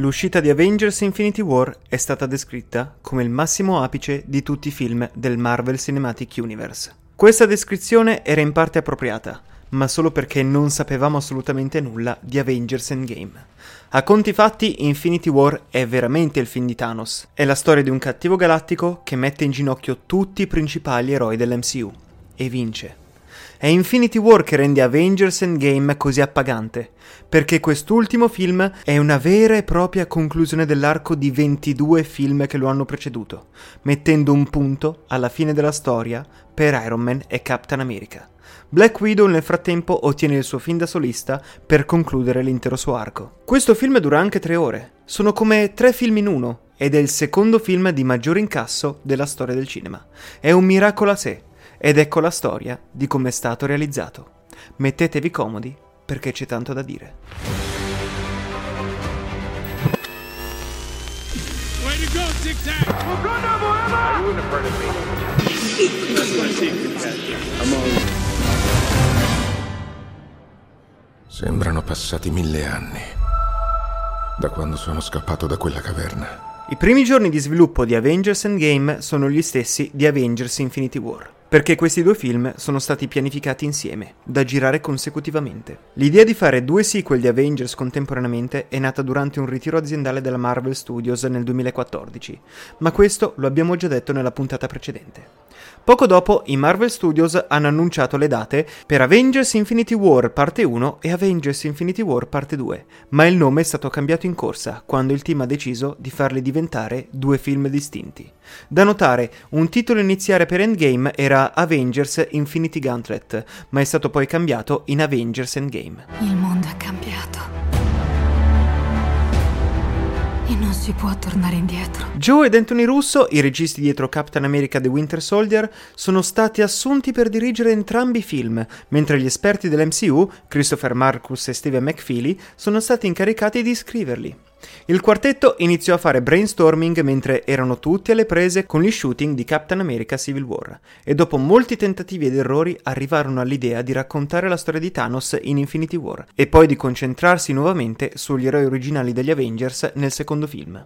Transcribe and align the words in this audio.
L'uscita 0.00 0.40
di 0.40 0.48
Avengers 0.48 1.02
Infinity 1.02 1.42
War 1.42 1.76
è 1.86 1.98
stata 1.98 2.24
descritta 2.24 2.96
come 3.02 3.22
il 3.22 3.28
massimo 3.28 3.82
apice 3.82 4.22
di 4.24 4.42
tutti 4.42 4.68
i 4.68 4.70
film 4.70 5.06
del 5.12 5.36
Marvel 5.36 5.78
Cinematic 5.78 6.36
Universe. 6.38 6.94
Questa 7.14 7.44
descrizione 7.44 8.24
era 8.24 8.40
in 8.40 8.52
parte 8.52 8.78
appropriata, 8.78 9.42
ma 9.70 9.86
solo 9.88 10.10
perché 10.10 10.42
non 10.42 10.70
sapevamo 10.70 11.18
assolutamente 11.18 11.82
nulla 11.82 12.16
di 12.18 12.38
Avengers 12.38 12.92
Endgame. 12.92 13.44
A 13.90 14.02
conti 14.02 14.32
fatti, 14.32 14.86
Infinity 14.86 15.28
War 15.28 15.64
è 15.68 15.86
veramente 15.86 16.40
il 16.40 16.46
film 16.46 16.64
di 16.64 16.74
Thanos. 16.74 17.28
È 17.34 17.44
la 17.44 17.54
storia 17.54 17.82
di 17.82 17.90
un 17.90 17.98
cattivo 17.98 18.36
galattico 18.36 19.02
che 19.04 19.16
mette 19.16 19.44
in 19.44 19.50
ginocchio 19.50 19.98
tutti 20.06 20.40
i 20.40 20.46
principali 20.46 21.12
eroi 21.12 21.36
dell'MCU 21.36 21.92
e 22.36 22.48
vince. 22.48 22.96
È 23.60 23.66
Infinity 23.66 24.16
War 24.16 24.42
che 24.42 24.56
rende 24.56 24.80
Avengers 24.80 25.42
Endgame 25.42 25.98
così 25.98 26.22
appagante, 26.22 26.92
perché 27.28 27.60
quest'ultimo 27.60 28.26
film 28.26 28.72
è 28.82 28.96
una 28.96 29.18
vera 29.18 29.54
e 29.54 29.64
propria 29.64 30.06
conclusione 30.06 30.64
dell'arco 30.64 31.14
di 31.14 31.30
22 31.30 32.02
film 32.02 32.46
che 32.46 32.56
lo 32.56 32.68
hanno 32.68 32.86
preceduto, 32.86 33.48
mettendo 33.82 34.32
un 34.32 34.48
punto 34.48 35.04
alla 35.08 35.28
fine 35.28 35.52
della 35.52 35.72
storia 35.72 36.26
per 36.54 36.72
Iron 36.86 37.00
Man 37.00 37.22
e 37.26 37.42
Captain 37.42 37.80
America. 37.80 38.30
Black 38.66 38.98
Widow 38.98 39.26
nel 39.26 39.42
frattempo 39.42 40.06
ottiene 40.06 40.36
il 40.36 40.44
suo 40.44 40.58
film 40.58 40.78
da 40.78 40.86
solista 40.86 41.42
per 41.66 41.84
concludere 41.84 42.42
l'intero 42.42 42.76
suo 42.76 42.96
arco. 42.96 43.40
Questo 43.44 43.74
film 43.74 43.98
dura 43.98 44.18
anche 44.18 44.38
tre 44.38 44.56
ore, 44.56 44.92
sono 45.04 45.34
come 45.34 45.74
tre 45.74 45.92
film 45.92 46.16
in 46.16 46.28
uno 46.28 46.60
ed 46.78 46.94
è 46.94 46.98
il 46.98 47.10
secondo 47.10 47.58
film 47.58 47.90
di 47.90 48.04
maggior 48.04 48.38
incasso 48.38 49.00
della 49.02 49.26
storia 49.26 49.54
del 49.54 49.68
cinema. 49.68 50.02
È 50.40 50.50
un 50.50 50.64
miracolo 50.64 51.10
a 51.10 51.16
sé 51.16 51.48
ed 51.82 51.96
ecco 51.96 52.20
la 52.20 52.28
storia 52.28 52.78
di 52.90 53.06
come 53.06 53.30
è 53.30 53.32
stato 53.32 53.64
realizzato. 53.64 54.32
Mettetevi 54.76 55.30
comodi 55.30 55.74
perché 56.04 56.30
c'è 56.30 56.44
tanto 56.44 56.74
da 56.74 56.82
dire. 56.82 57.14
Way 61.82 62.04
to 62.04 62.12
go, 62.12 62.24
Tic 62.42 62.62
Tac! 62.62 62.86
Wakanda 63.06 63.56
forever! 63.56 63.96
Are 63.96 64.20
you 64.20 64.30
in 64.30 64.38
front 64.50 64.66
of 64.66 64.78
me? 64.78 65.08
Sembrano 71.28 71.82
passati 71.82 72.30
mille 72.30 72.66
anni 72.66 73.00
da 74.38 74.50
quando 74.50 74.76
sono 74.76 75.00
scappato 75.00 75.46
da 75.46 75.56
quella 75.56 75.80
caverna. 75.80 76.48
I 76.68 76.76
primi 76.76 77.04
giorni 77.04 77.30
di 77.30 77.38
sviluppo 77.38 77.86
di 77.86 77.94
Avengers 77.94 78.44
Endgame 78.44 79.00
sono 79.00 79.30
gli 79.30 79.40
stessi 79.40 79.90
di 79.94 80.06
Avengers 80.06 80.58
Infinity 80.58 80.98
War 80.98 81.38
perché 81.50 81.74
questi 81.74 82.04
due 82.04 82.14
film 82.14 82.54
sono 82.54 82.78
stati 82.78 83.08
pianificati 83.08 83.64
insieme, 83.64 84.14
da 84.22 84.44
girare 84.44 84.80
consecutivamente. 84.80 85.78
L'idea 85.94 86.22
di 86.22 86.32
fare 86.32 86.64
due 86.64 86.84
sequel 86.84 87.20
di 87.20 87.26
Avengers 87.26 87.74
contemporaneamente 87.74 88.68
è 88.68 88.78
nata 88.78 89.02
durante 89.02 89.40
un 89.40 89.46
ritiro 89.46 89.76
aziendale 89.76 90.20
della 90.20 90.36
Marvel 90.36 90.76
Studios 90.76 91.24
nel 91.24 91.42
2014, 91.42 92.40
ma 92.78 92.92
questo 92.92 93.32
lo 93.38 93.48
abbiamo 93.48 93.74
già 93.74 93.88
detto 93.88 94.12
nella 94.12 94.30
puntata 94.30 94.68
precedente. 94.68 95.40
Poco 95.82 96.06
dopo 96.06 96.42
i 96.46 96.56
Marvel 96.56 96.90
Studios 96.90 97.46
hanno 97.48 97.66
annunciato 97.66 98.16
le 98.16 98.28
date 98.28 98.66
per 98.86 99.00
Avengers 99.00 99.54
Infinity 99.54 99.94
War 99.94 100.30
parte 100.30 100.62
1 100.62 100.98
e 101.00 101.10
Avengers 101.10 101.64
Infinity 101.64 102.02
War 102.02 102.28
parte 102.28 102.54
2, 102.54 102.84
ma 103.08 103.26
il 103.26 103.34
nome 103.34 103.62
è 103.62 103.64
stato 103.64 103.88
cambiato 103.88 104.26
in 104.26 104.34
corsa 104.34 104.82
quando 104.84 105.14
il 105.14 105.22
team 105.22 105.40
ha 105.40 105.46
deciso 105.46 105.96
di 105.98 106.10
farli 106.10 106.42
diventare 106.42 107.08
due 107.10 107.38
film 107.38 107.66
distinti. 107.68 108.30
Da 108.68 108.84
notare, 108.84 109.32
un 109.50 109.68
titolo 109.68 110.00
iniziale 110.00 110.44
per 110.44 110.60
Endgame 110.60 111.12
era 111.14 111.39
Avengers 111.48 112.26
Infinity 112.30 112.78
Gauntlet, 112.80 113.44
ma 113.70 113.80
è 113.80 113.84
stato 113.84 114.10
poi 114.10 114.26
cambiato 114.26 114.82
in 114.86 115.00
Avengers 115.00 115.56
Endgame. 115.56 116.04
Il 116.20 116.36
mondo 116.36 116.66
è 116.66 116.76
cambiato. 116.76 117.38
E 120.46 120.54
non 120.54 120.72
si 120.72 120.92
può 120.92 121.14
tornare 121.16 121.54
indietro. 121.56 122.06
Joe 122.16 122.46
ed 122.46 122.54
Anthony 122.54 122.84
Russo, 122.84 123.28
i 123.30 123.40
registi 123.40 123.80
dietro 123.80 124.08
Captain 124.08 124.44
America 124.44 124.80
The 124.80 124.88
Winter 124.88 125.22
Soldier, 125.22 125.72
sono 125.94 126.22
stati 126.22 126.60
assunti 126.60 127.12
per 127.12 127.28
dirigere 127.28 127.70
entrambi 127.70 128.18
i 128.18 128.22
film, 128.22 128.66
mentre 128.88 129.20
gli 129.20 129.26
esperti 129.26 129.68
dell'MCU, 129.68 130.30
Christopher 130.48 130.94
Marcus 130.94 131.48
e 131.48 131.52
Steven 131.52 131.84
McFeely, 131.84 132.38
sono 132.56 132.80
stati 132.80 133.06
incaricati 133.06 133.62
di 133.62 133.74
scriverli. 133.74 134.36
Il 134.86 135.00
quartetto 135.00 135.54
iniziò 135.58 135.94
a 135.94 135.98
fare 135.98 136.22
brainstorming 136.22 137.00
mentre 137.00 137.46
erano 137.46 137.78
tutti 137.78 138.10
alle 138.10 138.26
prese 138.26 138.66
con 138.66 138.82
gli 138.82 138.90
shooting 138.90 139.34
di 139.34 139.44
Captain 139.44 139.80
America 139.80 140.16
Civil 140.16 140.42
War 140.42 140.78
e 141.02 141.14
dopo 141.14 141.36
molti 141.36 141.76
tentativi 141.76 142.26
ed 142.26 142.36
errori 142.36 142.78
arrivarono 142.82 143.40
all'idea 143.40 143.82
di 143.82 143.92
raccontare 143.92 144.48
la 144.48 144.56
storia 144.56 144.80
di 144.80 144.90
Thanos 144.90 145.38
in 145.42 145.58
Infinity 145.58 145.96
War 145.96 146.26
e 146.34 146.46
poi 146.46 146.66
di 146.66 146.76
concentrarsi 146.76 147.52
nuovamente 147.52 148.12
sugli 148.14 148.46
eroi 148.46 148.64
originali 148.64 149.12
degli 149.12 149.30
Avengers 149.30 149.92
nel 149.94 150.12
secondo 150.12 150.46
film. 150.46 150.84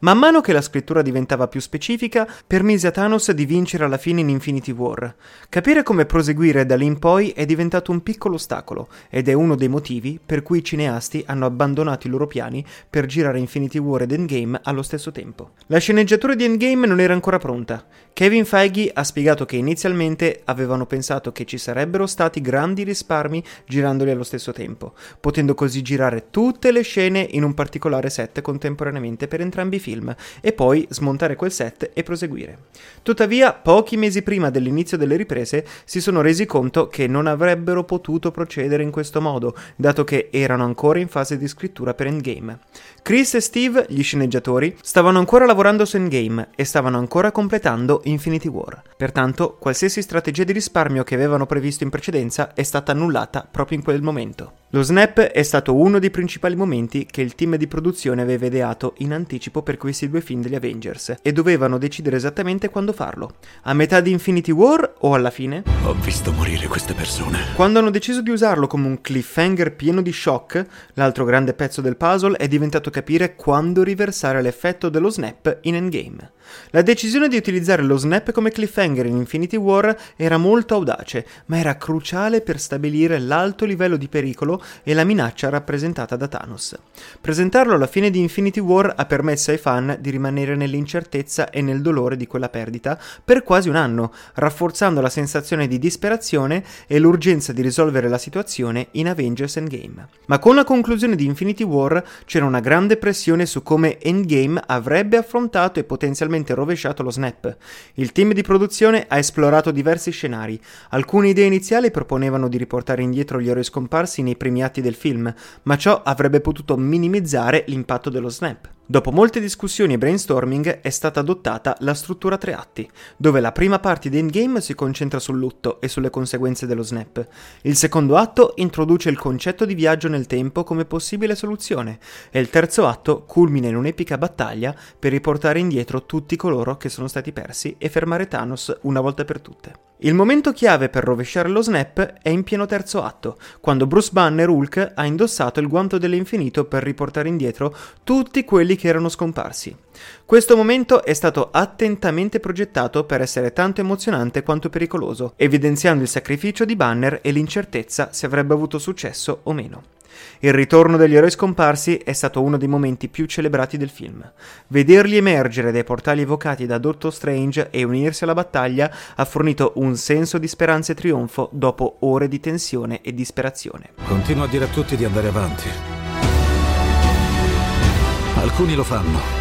Man 0.00 0.18
mano 0.18 0.40
che 0.40 0.52
la 0.52 0.62
scrittura 0.62 1.02
diventava 1.02 1.48
più 1.48 1.60
specifica, 1.60 2.26
permise 2.46 2.86
a 2.86 2.90
Thanos 2.90 3.30
di 3.32 3.44
vincere 3.44 3.84
alla 3.84 3.98
fine 3.98 4.20
in 4.20 4.28
Infinity 4.28 4.72
War. 4.72 5.14
Capire 5.48 5.82
come 5.82 6.06
proseguire 6.06 6.64
da 6.64 6.76
lì 6.76 6.86
in 6.86 6.98
poi 6.98 7.30
è 7.30 7.44
diventato 7.44 7.90
un 7.90 8.02
piccolo 8.02 8.36
ostacolo 8.36 8.88
ed 9.10 9.28
è 9.28 9.32
uno 9.34 9.54
dei 9.54 9.68
motivi 9.68 10.18
per 10.24 10.42
cui 10.42 10.58
i 10.58 10.64
cineasti 10.64 11.22
hanno 11.26 11.44
abbandonato 11.44 12.06
i 12.06 12.10
loro 12.10 12.26
piani 12.26 12.64
per 12.88 13.04
girare 13.04 13.15
Infinity 13.38 13.78
War 13.78 14.02
ed 14.02 14.12
Endgame 14.12 14.60
allo 14.62 14.82
stesso 14.82 15.10
tempo. 15.10 15.50
La 15.68 15.78
sceneggiatura 15.78 16.34
di 16.34 16.44
Endgame 16.44 16.86
non 16.86 17.00
era 17.00 17.12
ancora 17.12 17.38
pronta. 17.38 17.84
Kevin 18.12 18.44
Feige 18.44 18.90
ha 18.94 19.04
spiegato 19.04 19.44
che 19.44 19.56
inizialmente 19.56 20.40
avevano 20.44 20.86
pensato 20.86 21.32
che 21.32 21.44
ci 21.44 21.58
sarebbero 21.58 22.06
stati 22.06 22.40
grandi 22.40 22.82
risparmi 22.82 23.42
girandoli 23.66 24.10
allo 24.10 24.22
stesso 24.22 24.52
tempo, 24.52 24.94
potendo 25.20 25.54
così 25.54 25.82
girare 25.82 26.30
tutte 26.30 26.72
le 26.72 26.82
scene 26.82 27.26
in 27.30 27.42
un 27.42 27.52
particolare 27.52 28.08
set 28.08 28.40
contemporaneamente 28.40 29.28
per 29.28 29.40
entrambi 29.40 29.76
i 29.76 29.80
film 29.80 30.14
e 30.40 30.52
poi 30.52 30.86
smontare 30.90 31.36
quel 31.36 31.52
set 31.52 31.90
e 31.92 32.02
proseguire. 32.02 32.58
Tuttavia, 33.02 33.52
pochi 33.52 33.96
mesi 33.96 34.22
prima 34.22 34.50
dell'inizio 34.50 34.96
delle 34.96 35.16
riprese 35.16 35.66
si 35.84 36.00
sono 36.00 36.20
resi 36.20 36.46
conto 36.46 36.88
che 36.88 37.06
non 37.06 37.26
avrebbero 37.26 37.84
potuto 37.84 38.30
procedere 38.30 38.82
in 38.82 38.90
questo 38.90 39.20
modo, 39.20 39.54
dato 39.76 40.04
che 40.04 40.28
erano 40.32 40.64
ancora 40.64 40.98
in 40.98 41.08
fase 41.08 41.36
di 41.36 41.46
scrittura 41.46 41.94
per 41.94 42.06
Endgame. 42.06 42.60
Chris 43.06 43.34
e 43.34 43.40
Steve, 43.40 43.86
gli 43.88 44.02
sceneggiatori, 44.02 44.76
stavano 44.82 45.20
ancora 45.20 45.46
lavorando 45.46 45.84
su 45.84 45.94
Endgame 45.94 46.48
e 46.56 46.64
stavano 46.64 46.98
ancora 46.98 47.30
completando 47.30 48.00
Infinity 48.02 48.48
War. 48.48 48.82
Pertanto, 48.96 49.58
qualsiasi 49.60 50.02
strategia 50.02 50.42
di 50.42 50.50
risparmio 50.50 51.04
che 51.04 51.14
avevano 51.14 51.46
previsto 51.46 51.84
in 51.84 51.90
precedenza 51.90 52.52
è 52.52 52.64
stata 52.64 52.90
annullata 52.90 53.46
proprio 53.48 53.78
in 53.78 53.84
quel 53.84 54.02
momento. 54.02 54.54
Lo 54.70 54.82
snap 54.82 55.20
è 55.20 55.42
stato 55.44 55.76
uno 55.76 56.00
dei 56.00 56.10
principali 56.10 56.56
momenti 56.56 57.06
che 57.06 57.22
il 57.22 57.36
team 57.36 57.54
di 57.54 57.68
produzione 57.68 58.20
aveva 58.20 58.46
ideato 58.46 58.94
in 58.98 59.12
anticipo 59.12 59.62
per 59.62 59.76
questi 59.76 60.10
due 60.10 60.20
film 60.20 60.42
degli 60.42 60.56
Avengers 60.56 61.14
e 61.22 61.32
dovevano 61.32 61.78
decidere 61.78 62.16
esattamente 62.16 62.68
quando 62.68 62.92
farlo. 62.92 63.36
A 63.62 63.72
metà 63.72 64.00
di 64.00 64.10
Infinity 64.10 64.50
War 64.50 64.94
o 64.98 65.14
alla 65.14 65.30
fine? 65.30 65.62
Ho 65.84 65.94
visto 65.94 66.32
morire 66.32 66.66
queste 66.66 66.94
persone. 66.94 67.38
Quando 67.54 67.78
hanno 67.78 67.90
deciso 67.90 68.20
di 68.20 68.30
usarlo 68.30 68.66
come 68.66 68.88
un 68.88 69.00
cliffhanger 69.00 69.76
pieno 69.76 70.02
di 70.02 70.12
shock, 70.12 70.66
l'altro 70.94 71.24
grande 71.24 71.54
pezzo 71.54 71.80
del 71.80 71.96
puzzle 71.96 72.36
è 72.36 72.48
diventato 72.48 72.90
capire 72.96 73.34
quando 73.34 73.82
riversare 73.82 74.40
l'effetto 74.40 74.88
dello 74.88 75.10
snap 75.10 75.58
in 75.62 75.74
Endgame. 75.74 76.30
La 76.70 76.82
decisione 76.82 77.28
di 77.28 77.36
utilizzare 77.36 77.82
lo 77.82 77.96
snap 77.96 78.30
come 78.30 78.50
cliffhanger 78.50 79.04
in 79.06 79.16
Infinity 79.16 79.56
War 79.56 79.96
era 80.16 80.36
molto 80.36 80.74
audace, 80.74 81.26
ma 81.46 81.58
era 81.58 81.76
cruciale 81.76 82.40
per 82.40 82.58
stabilire 82.58 83.18
l'alto 83.18 83.64
livello 83.64 83.96
di 83.96 84.08
pericolo 84.08 84.62
e 84.82 84.94
la 84.94 85.04
minaccia 85.04 85.48
rappresentata 85.48 86.16
da 86.16 86.28
Thanos. 86.28 86.76
Presentarlo 87.20 87.74
alla 87.74 87.86
fine 87.86 88.10
di 88.10 88.20
Infinity 88.20 88.60
War 88.60 88.94
ha 88.96 89.04
permesso 89.06 89.50
ai 89.50 89.58
fan 89.58 89.96
di 90.00 90.10
rimanere 90.10 90.56
nell'incertezza 90.56 91.50
e 91.50 91.60
nel 91.60 91.82
dolore 91.82 92.16
di 92.16 92.26
quella 92.26 92.48
perdita 92.48 92.98
per 93.24 93.42
quasi 93.42 93.68
un 93.68 93.76
anno, 93.76 94.12
rafforzando 94.34 95.00
la 95.00 95.10
sensazione 95.10 95.66
di 95.66 95.78
disperazione 95.78 96.64
e 96.86 96.98
l'urgenza 96.98 97.52
di 97.52 97.62
risolvere 97.62 98.08
la 98.08 98.18
situazione 98.18 98.88
in 98.92 99.08
Avengers 99.08 99.56
Endgame. 99.56 100.08
Ma 100.26 100.38
con 100.38 100.54
la 100.54 100.64
conclusione 100.64 101.16
di 101.16 101.26
Infinity 101.26 101.64
War 101.64 102.02
c'era 102.24 102.44
una 102.44 102.60
grande 102.60 102.85
pressione 102.94 103.46
su 103.46 103.64
come 103.64 103.98
Endgame 103.98 104.62
avrebbe 104.64 105.16
affrontato 105.16 105.80
e 105.80 105.84
potenzialmente 105.84 106.54
rovesciato 106.54 107.02
lo 107.02 107.10
snap. 107.10 107.56
Il 107.94 108.12
team 108.12 108.32
di 108.32 108.42
produzione 108.42 109.06
ha 109.08 109.18
esplorato 109.18 109.72
diversi 109.72 110.12
scenari. 110.12 110.60
Alcune 110.90 111.30
idee 111.30 111.46
iniziali 111.46 111.90
proponevano 111.90 112.46
di 112.46 112.58
riportare 112.58 113.02
indietro 113.02 113.40
gli 113.40 113.50
eroi 113.50 113.64
scomparsi 113.64 114.22
nei 114.22 114.36
primi 114.36 114.62
atti 114.62 114.80
del 114.80 114.94
film, 114.94 115.34
ma 115.64 115.76
ciò 115.76 116.02
avrebbe 116.04 116.40
potuto 116.40 116.76
minimizzare 116.76 117.64
l'impatto 117.66 118.08
dello 118.08 118.28
snap. 118.28 118.74
Dopo 118.88 119.10
molte 119.10 119.40
discussioni 119.40 119.94
e 119.94 119.98
brainstorming 119.98 120.80
è 120.80 120.90
stata 120.90 121.18
adottata 121.18 121.76
la 121.80 121.92
struttura 121.92 122.38
tre 122.38 122.54
atti, 122.54 122.88
dove 123.16 123.40
la 123.40 123.50
prima 123.50 123.80
parte 123.80 124.08
di 124.08 124.16
Endgame 124.16 124.60
si 124.60 124.76
concentra 124.76 125.18
sul 125.18 125.38
lutto 125.38 125.80
e 125.80 125.88
sulle 125.88 126.08
conseguenze 126.08 126.66
dello 126.66 126.84
snap. 126.84 127.26
Il 127.62 127.74
secondo 127.74 128.16
atto 128.16 128.52
introduce 128.56 129.08
il 129.08 129.18
concetto 129.18 129.64
di 129.64 129.74
viaggio 129.74 130.06
nel 130.06 130.28
tempo 130.28 130.62
come 130.62 130.84
possibile 130.84 131.34
soluzione 131.34 131.98
e 132.30 132.38
il 132.38 132.48
terzo 132.48 132.86
atto 132.86 133.24
culmina 133.24 133.66
in 133.66 133.74
un'epica 133.74 134.18
battaglia 134.18 134.72
per 134.96 135.10
riportare 135.10 135.58
indietro 135.58 136.06
tutti 136.06 136.36
coloro 136.36 136.76
che 136.76 136.88
sono 136.88 137.08
stati 137.08 137.32
persi 137.32 137.74
e 137.78 137.88
fermare 137.88 138.28
Thanos 138.28 138.78
una 138.82 139.00
volta 139.00 139.24
per 139.24 139.40
tutte. 139.40 139.85
Il 140.00 140.12
momento 140.12 140.52
chiave 140.52 140.90
per 140.90 141.04
rovesciare 141.04 141.48
lo 141.48 141.62
snap 141.62 142.18
è 142.20 142.28
in 142.28 142.42
pieno 142.42 142.66
terzo 142.66 143.02
atto, 143.02 143.38
quando 143.60 143.86
Bruce 143.86 144.10
Banner 144.12 144.46
Hulk 144.46 144.92
ha 144.94 145.06
indossato 145.06 145.58
il 145.58 145.68
guanto 145.68 145.96
dell'infinito 145.96 146.66
per 146.66 146.82
riportare 146.82 147.28
indietro 147.28 147.74
tutti 148.04 148.44
quelli 148.44 148.76
che 148.76 148.88
erano 148.88 149.08
scomparsi. 149.08 149.74
Questo 150.26 150.54
momento 150.54 151.02
è 151.02 151.14
stato 151.14 151.48
attentamente 151.50 152.40
progettato 152.40 153.04
per 153.04 153.22
essere 153.22 153.54
tanto 153.54 153.80
emozionante 153.80 154.42
quanto 154.42 154.68
pericoloso, 154.68 155.32
evidenziando 155.36 156.02
il 156.02 156.10
sacrificio 156.10 156.66
di 156.66 156.76
Banner 156.76 157.20
e 157.22 157.30
l'incertezza 157.30 158.10
se 158.12 158.26
avrebbe 158.26 158.52
avuto 158.52 158.78
successo 158.78 159.40
o 159.44 159.52
meno. 159.54 159.95
Il 160.40 160.52
ritorno 160.52 160.96
degli 160.96 161.14
eroi 161.14 161.30
scomparsi 161.30 161.96
è 161.96 162.12
stato 162.12 162.42
uno 162.42 162.56
dei 162.56 162.68
momenti 162.68 163.08
più 163.08 163.26
celebrati 163.26 163.76
del 163.76 163.88
film. 163.88 164.28
Vederli 164.68 165.16
emergere 165.16 165.72
dai 165.72 165.84
portali 165.84 166.22
evocati 166.22 166.66
da 166.66 166.78
Doctor 166.78 167.12
Strange 167.12 167.70
e 167.70 167.84
unirsi 167.84 168.24
alla 168.24 168.34
battaglia 168.34 168.90
ha 169.14 169.24
fornito 169.24 169.72
un 169.76 169.96
senso 169.96 170.38
di 170.38 170.48
speranza 170.48 170.92
e 170.92 170.96
trionfo 170.96 171.48
dopo 171.52 171.96
ore 172.00 172.28
di 172.28 172.40
tensione 172.40 173.00
e 173.00 173.14
disperazione. 173.14 173.90
Continuo 174.06 174.44
a 174.44 174.48
dire 174.48 174.64
a 174.64 174.68
tutti 174.68 174.96
di 174.96 175.04
andare 175.04 175.28
avanti. 175.28 175.68
Alcuni 178.36 178.74
lo 178.74 178.84
fanno, 178.84 179.35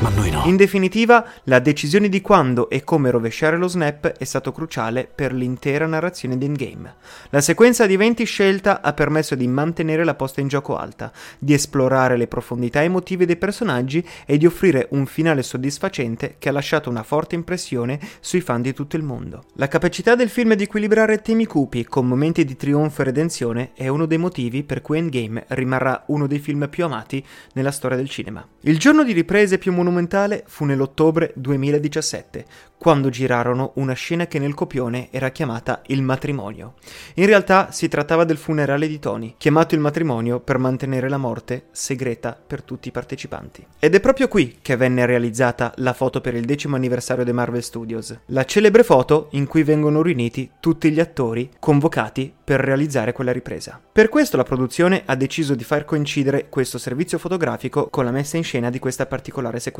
ma 0.00 0.10
noi 0.10 0.30
no. 0.30 0.44
In 0.44 0.56
definitiva, 0.56 1.26
la 1.44 1.58
decisione 1.58 2.08
di 2.08 2.20
quando 2.20 2.70
e 2.70 2.84
come 2.84 3.10
rovesciare 3.10 3.56
lo 3.56 3.66
snap 3.66 4.06
è 4.06 4.24
stato 4.24 4.52
cruciale 4.52 5.10
per 5.12 5.32
l'intera 5.32 5.86
narrazione 5.86 6.38
di 6.38 6.44
Endgame. 6.44 6.94
La 7.30 7.40
sequenza 7.40 7.84
di 7.86 7.94
eventi 7.94 8.24
scelta 8.24 8.80
ha 8.80 8.92
permesso 8.92 9.34
di 9.34 9.48
mantenere 9.48 10.04
la 10.04 10.14
posta 10.14 10.40
in 10.40 10.46
gioco 10.46 10.76
alta, 10.76 11.10
di 11.38 11.52
esplorare 11.52 12.16
le 12.16 12.28
profondità 12.28 12.82
emotive 12.82 13.26
dei 13.26 13.36
personaggi 13.36 14.06
e 14.24 14.38
di 14.38 14.46
offrire 14.46 14.86
un 14.90 15.06
finale 15.06 15.42
soddisfacente 15.42 16.36
che 16.38 16.48
ha 16.48 16.52
lasciato 16.52 16.88
una 16.88 17.02
forte 17.02 17.34
impressione 17.34 17.98
sui 18.20 18.40
fan 18.40 18.62
di 18.62 18.72
tutto 18.72 18.96
il 18.96 19.02
mondo. 19.02 19.46
La 19.54 19.68
capacità 19.68 20.14
del 20.14 20.28
film 20.28 20.54
di 20.54 20.62
equilibrare 20.62 21.20
temi 21.22 21.46
cupi 21.46 21.84
con 21.84 22.06
momenti 22.06 22.44
di 22.44 22.56
trionfo 22.56 23.02
e 23.02 23.06
redenzione 23.06 23.70
è 23.74 23.88
uno 23.88 24.06
dei 24.06 24.18
motivi 24.18 24.62
per 24.62 24.80
cui 24.80 24.98
Endgame 24.98 25.44
rimarrà 25.48 26.04
uno 26.06 26.28
dei 26.28 26.38
film 26.38 26.68
più 26.68 26.84
amati 26.84 27.24
nella 27.54 27.72
storia 27.72 27.96
del 27.96 28.08
cinema. 28.08 28.46
Il 28.60 28.78
giorno 28.78 29.02
di 29.02 29.12
riprese 29.12 29.58
più 29.58 29.72
monumentali 29.72 29.86
monumentale 29.88 30.44
fu 30.46 30.64
nell'ottobre 30.64 31.32
2017, 31.34 32.44
quando 32.78 33.10
girarono 33.10 33.72
una 33.74 33.92
scena 33.92 34.26
che 34.26 34.38
nel 34.38 34.54
copione 34.54 35.08
era 35.10 35.30
chiamata 35.30 35.82
il 35.86 36.02
matrimonio. 36.02 36.74
In 37.14 37.26
realtà 37.26 37.72
si 37.72 37.88
trattava 37.88 38.24
del 38.24 38.36
funerale 38.36 38.86
di 38.86 39.00
Tony, 39.00 39.34
chiamato 39.36 39.74
il 39.74 39.80
matrimonio 39.80 40.38
per 40.38 40.58
mantenere 40.58 41.08
la 41.08 41.16
morte 41.16 41.66
segreta 41.72 42.38
per 42.46 42.62
tutti 42.62 42.88
i 42.88 42.92
partecipanti. 42.92 43.66
Ed 43.80 43.94
è 43.94 44.00
proprio 44.00 44.28
qui 44.28 44.58
che 44.62 44.76
venne 44.76 45.06
realizzata 45.06 45.72
la 45.76 45.92
foto 45.92 46.20
per 46.20 46.34
il 46.34 46.44
decimo 46.44 46.76
anniversario 46.76 47.24
dei 47.24 47.34
Marvel 47.34 47.62
Studios, 47.62 48.16
la 48.26 48.44
celebre 48.44 48.84
foto 48.84 49.28
in 49.32 49.46
cui 49.46 49.64
vengono 49.64 50.02
riuniti 50.02 50.50
tutti 50.60 50.90
gli 50.92 51.00
attori 51.00 51.50
convocati 51.58 52.32
per 52.44 52.60
realizzare 52.60 53.12
quella 53.12 53.32
ripresa. 53.32 53.80
Per 53.92 54.08
questo 54.08 54.36
la 54.36 54.44
produzione 54.44 55.02
ha 55.04 55.16
deciso 55.16 55.54
di 55.54 55.64
far 55.64 55.84
coincidere 55.84 56.48
questo 56.48 56.78
servizio 56.78 57.18
fotografico 57.18 57.88
con 57.88 58.04
la 58.04 58.10
messa 58.10 58.36
in 58.36 58.44
scena 58.44 58.70
di 58.70 58.78
questa 58.78 59.04
particolare 59.06 59.58
sequenza, 59.58 59.77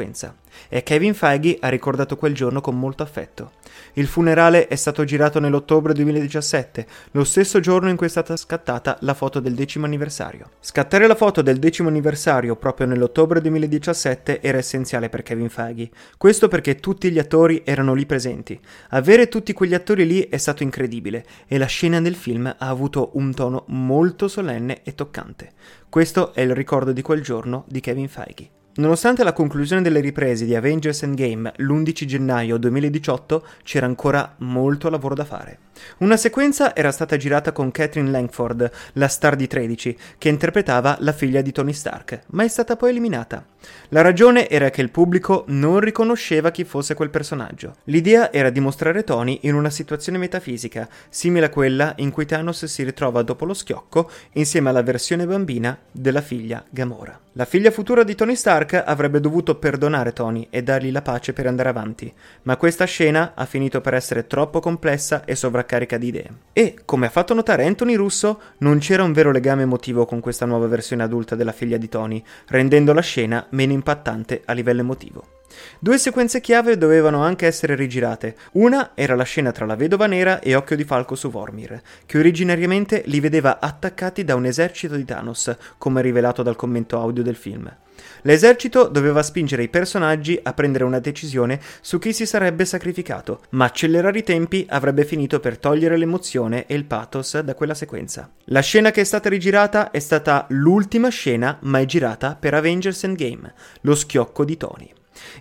e 0.68 0.82
Kevin 0.82 1.14
Feige 1.14 1.58
ha 1.60 1.68
ricordato 1.68 2.16
quel 2.16 2.34
giorno 2.34 2.60
con 2.60 2.78
molto 2.78 3.02
affetto. 3.02 3.52
Il 3.94 4.06
funerale 4.06 4.66
è 4.68 4.76
stato 4.76 5.04
girato 5.04 5.40
nell'ottobre 5.40 5.92
2017, 5.92 6.86
lo 7.12 7.24
stesso 7.24 7.60
giorno 7.60 7.88
in 7.88 7.96
cui 7.96 8.06
è 8.06 8.10
stata 8.10 8.36
scattata 8.36 8.96
la 9.00 9.14
foto 9.14 9.40
del 9.40 9.54
decimo 9.54 9.86
anniversario. 9.86 10.50
Scattare 10.60 11.06
la 11.06 11.14
foto 11.14 11.42
del 11.42 11.58
decimo 11.58 11.88
anniversario 11.88 12.56
proprio 12.56 12.86
nell'ottobre 12.86 13.40
2017 13.40 14.40
era 14.40 14.58
essenziale 14.58 15.08
per 15.08 15.22
Kevin 15.22 15.48
Feige. 15.48 15.90
Questo 16.16 16.48
perché 16.48 16.76
tutti 16.76 17.10
gli 17.10 17.18
attori 17.18 17.62
erano 17.64 17.94
lì 17.94 18.06
presenti. 18.06 18.58
Avere 18.90 19.28
tutti 19.28 19.52
quegli 19.52 19.74
attori 19.74 20.06
lì 20.06 20.28
è 20.28 20.36
stato 20.36 20.62
incredibile 20.62 21.24
e 21.46 21.58
la 21.58 21.66
scena 21.66 22.00
del 22.00 22.14
film 22.14 22.46
ha 22.46 22.68
avuto 22.68 23.10
un 23.14 23.34
tono 23.34 23.64
molto 23.68 24.28
solenne 24.28 24.82
e 24.82 24.94
toccante. 24.94 25.52
Questo 25.88 26.34
è 26.34 26.42
il 26.42 26.54
ricordo 26.54 26.92
di 26.92 27.02
quel 27.02 27.22
giorno 27.22 27.64
di 27.66 27.80
Kevin 27.80 28.08
Feige. 28.08 28.57
Nonostante 28.78 29.24
la 29.24 29.32
conclusione 29.32 29.82
delle 29.82 29.98
riprese 29.98 30.44
di 30.44 30.54
Avengers 30.54 31.02
Endgame 31.02 31.52
l'11 31.56 32.04
gennaio 32.04 32.58
2018, 32.58 33.44
c'era 33.64 33.86
ancora 33.86 34.36
molto 34.38 34.88
lavoro 34.88 35.16
da 35.16 35.24
fare. 35.24 35.58
Una 35.98 36.16
sequenza 36.16 36.74
era 36.74 36.92
stata 36.92 37.16
girata 37.16 37.52
con 37.52 37.70
Catherine 37.70 38.10
Langford, 38.10 38.70
la 38.94 39.08
star 39.08 39.36
di 39.36 39.46
13, 39.46 39.96
che 40.18 40.28
interpretava 40.28 40.96
la 41.00 41.12
figlia 41.12 41.40
di 41.40 41.52
Tony 41.52 41.72
Stark, 41.72 42.20
ma 42.28 42.44
è 42.44 42.48
stata 42.48 42.76
poi 42.76 42.90
eliminata. 42.90 43.44
La 43.88 44.02
ragione 44.02 44.48
era 44.48 44.70
che 44.70 44.82
il 44.82 44.90
pubblico 44.90 45.44
non 45.48 45.80
riconosceva 45.80 46.50
chi 46.50 46.64
fosse 46.64 46.94
quel 46.94 47.10
personaggio. 47.10 47.76
L'idea 47.84 48.32
era 48.32 48.50
di 48.50 48.60
mostrare 48.60 49.04
Tony 49.04 49.40
in 49.42 49.54
una 49.54 49.70
situazione 49.70 50.18
metafisica, 50.18 50.88
simile 51.08 51.46
a 51.46 51.50
quella 51.50 51.94
in 51.96 52.10
cui 52.10 52.26
Thanos 52.26 52.64
si 52.66 52.82
ritrova 52.82 53.22
dopo 53.22 53.44
lo 53.44 53.54
schiocco 53.54 54.10
insieme 54.32 54.68
alla 54.68 54.82
versione 54.82 55.26
bambina 55.26 55.78
della 55.90 56.20
figlia 56.20 56.64
Gamora. 56.68 57.18
La 57.32 57.44
figlia 57.44 57.70
futura 57.70 58.02
di 58.02 58.16
Tony 58.16 58.34
Stark 58.34 58.82
avrebbe 58.84 59.20
dovuto 59.20 59.56
perdonare 59.56 60.12
Tony 60.12 60.48
e 60.50 60.62
dargli 60.62 60.90
la 60.90 61.02
pace 61.02 61.32
per 61.32 61.46
andare 61.46 61.68
avanti, 61.68 62.12
ma 62.42 62.56
questa 62.56 62.84
scena 62.84 63.32
ha 63.34 63.44
finito 63.44 63.80
per 63.80 63.94
essere 63.94 64.26
troppo 64.26 64.58
complessa 64.58 65.24
e 65.24 65.36
sovraccarica 65.36 65.67
di 65.98 66.06
idee. 66.06 66.30
E, 66.52 66.78
come 66.84 67.06
ha 67.06 67.10
fatto 67.10 67.34
notare 67.34 67.66
Anthony 67.66 67.94
Russo, 67.94 68.40
non 68.58 68.78
c'era 68.78 69.02
un 69.02 69.12
vero 69.12 69.30
legame 69.30 69.62
emotivo 69.62 70.06
con 70.06 70.20
questa 70.20 70.46
nuova 70.46 70.66
versione 70.66 71.02
adulta 71.02 71.34
della 71.34 71.52
figlia 71.52 71.76
di 71.76 71.88
Tony, 71.88 72.22
rendendo 72.48 72.92
la 72.92 73.00
scena 73.00 73.46
meno 73.50 73.72
impattante 73.72 74.42
a 74.44 74.52
livello 74.52 74.80
emotivo. 74.80 75.36
Due 75.78 75.98
sequenze 75.98 76.40
chiave 76.40 76.76
dovevano 76.76 77.22
anche 77.22 77.46
essere 77.46 77.74
rigirate. 77.74 78.36
Una 78.52 78.92
era 78.94 79.14
la 79.14 79.24
scena 79.24 79.52
tra 79.52 79.66
la 79.66 79.76
vedova 79.76 80.06
nera 80.06 80.40
e 80.40 80.54
Occhio 80.54 80.76
di 80.76 80.84
Falco 80.84 81.14
su 81.14 81.30
Vormir, 81.30 81.80
che 82.06 82.18
originariamente 82.18 83.02
li 83.06 83.20
vedeva 83.20 83.58
attaccati 83.60 84.24
da 84.24 84.34
un 84.34 84.46
esercito 84.46 84.94
di 84.94 85.04
Thanos, 85.04 85.56
come 85.78 86.02
rivelato 86.02 86.42
dal 86.42 86.56
commento 86.56 87.00
audio 87.00 87.22
del 87.22 87.36
film. 87.36 87.70
L'esercito 88.22 88.88
doveva 88.88 89.22
spingere 89.22 89.62
i 89.62 89.68
personaggi 89.68 90.38
a 90.42 90.52
prendere 90.52 90.84
una 90.84 90.98
decisione 90.98 91.60
su 91.80 91.98
chi 91.98 92.12
si 92.12 92.26
sarebbe 92.26 92.64
sacrificato, 92.64 93.40
ma 93.50 93.66
accelerare 93.66 94.18
i 94.18 94.22
tempi 94.24 94.66
avrebbe 94.68 95.04
finito 95.04 95.40
per 95.40 95.58
togliere 95.58 95.96
l'emozione 95.96 96.66
e 96.66 96.74
il 96.74 96.84
pathos 96.84 97.38
da 97.40 97.54
quella 97.54 97.74
sequenza. 97.74 98.30
La 98.46 98.60
scena 98.60 98.90
che 98.90 99.02
è 99.02 99.04
stata 99.04 99.28
rigirata 99.28 99.90
è 99.90 99.98
stata 99.98 100.46
l'ultima 100.50 101.08
scena 101.08 101.58
mai 101.62 101.86
girata 101.86 102.36
per 102.38 102.54
Avengers 102.54 103.04
Endgame, 103.04 103.54
lo 103.82 103.94
schiocco 103.94 104.44
di 104.44 104.56
Tony. 104.56 104.92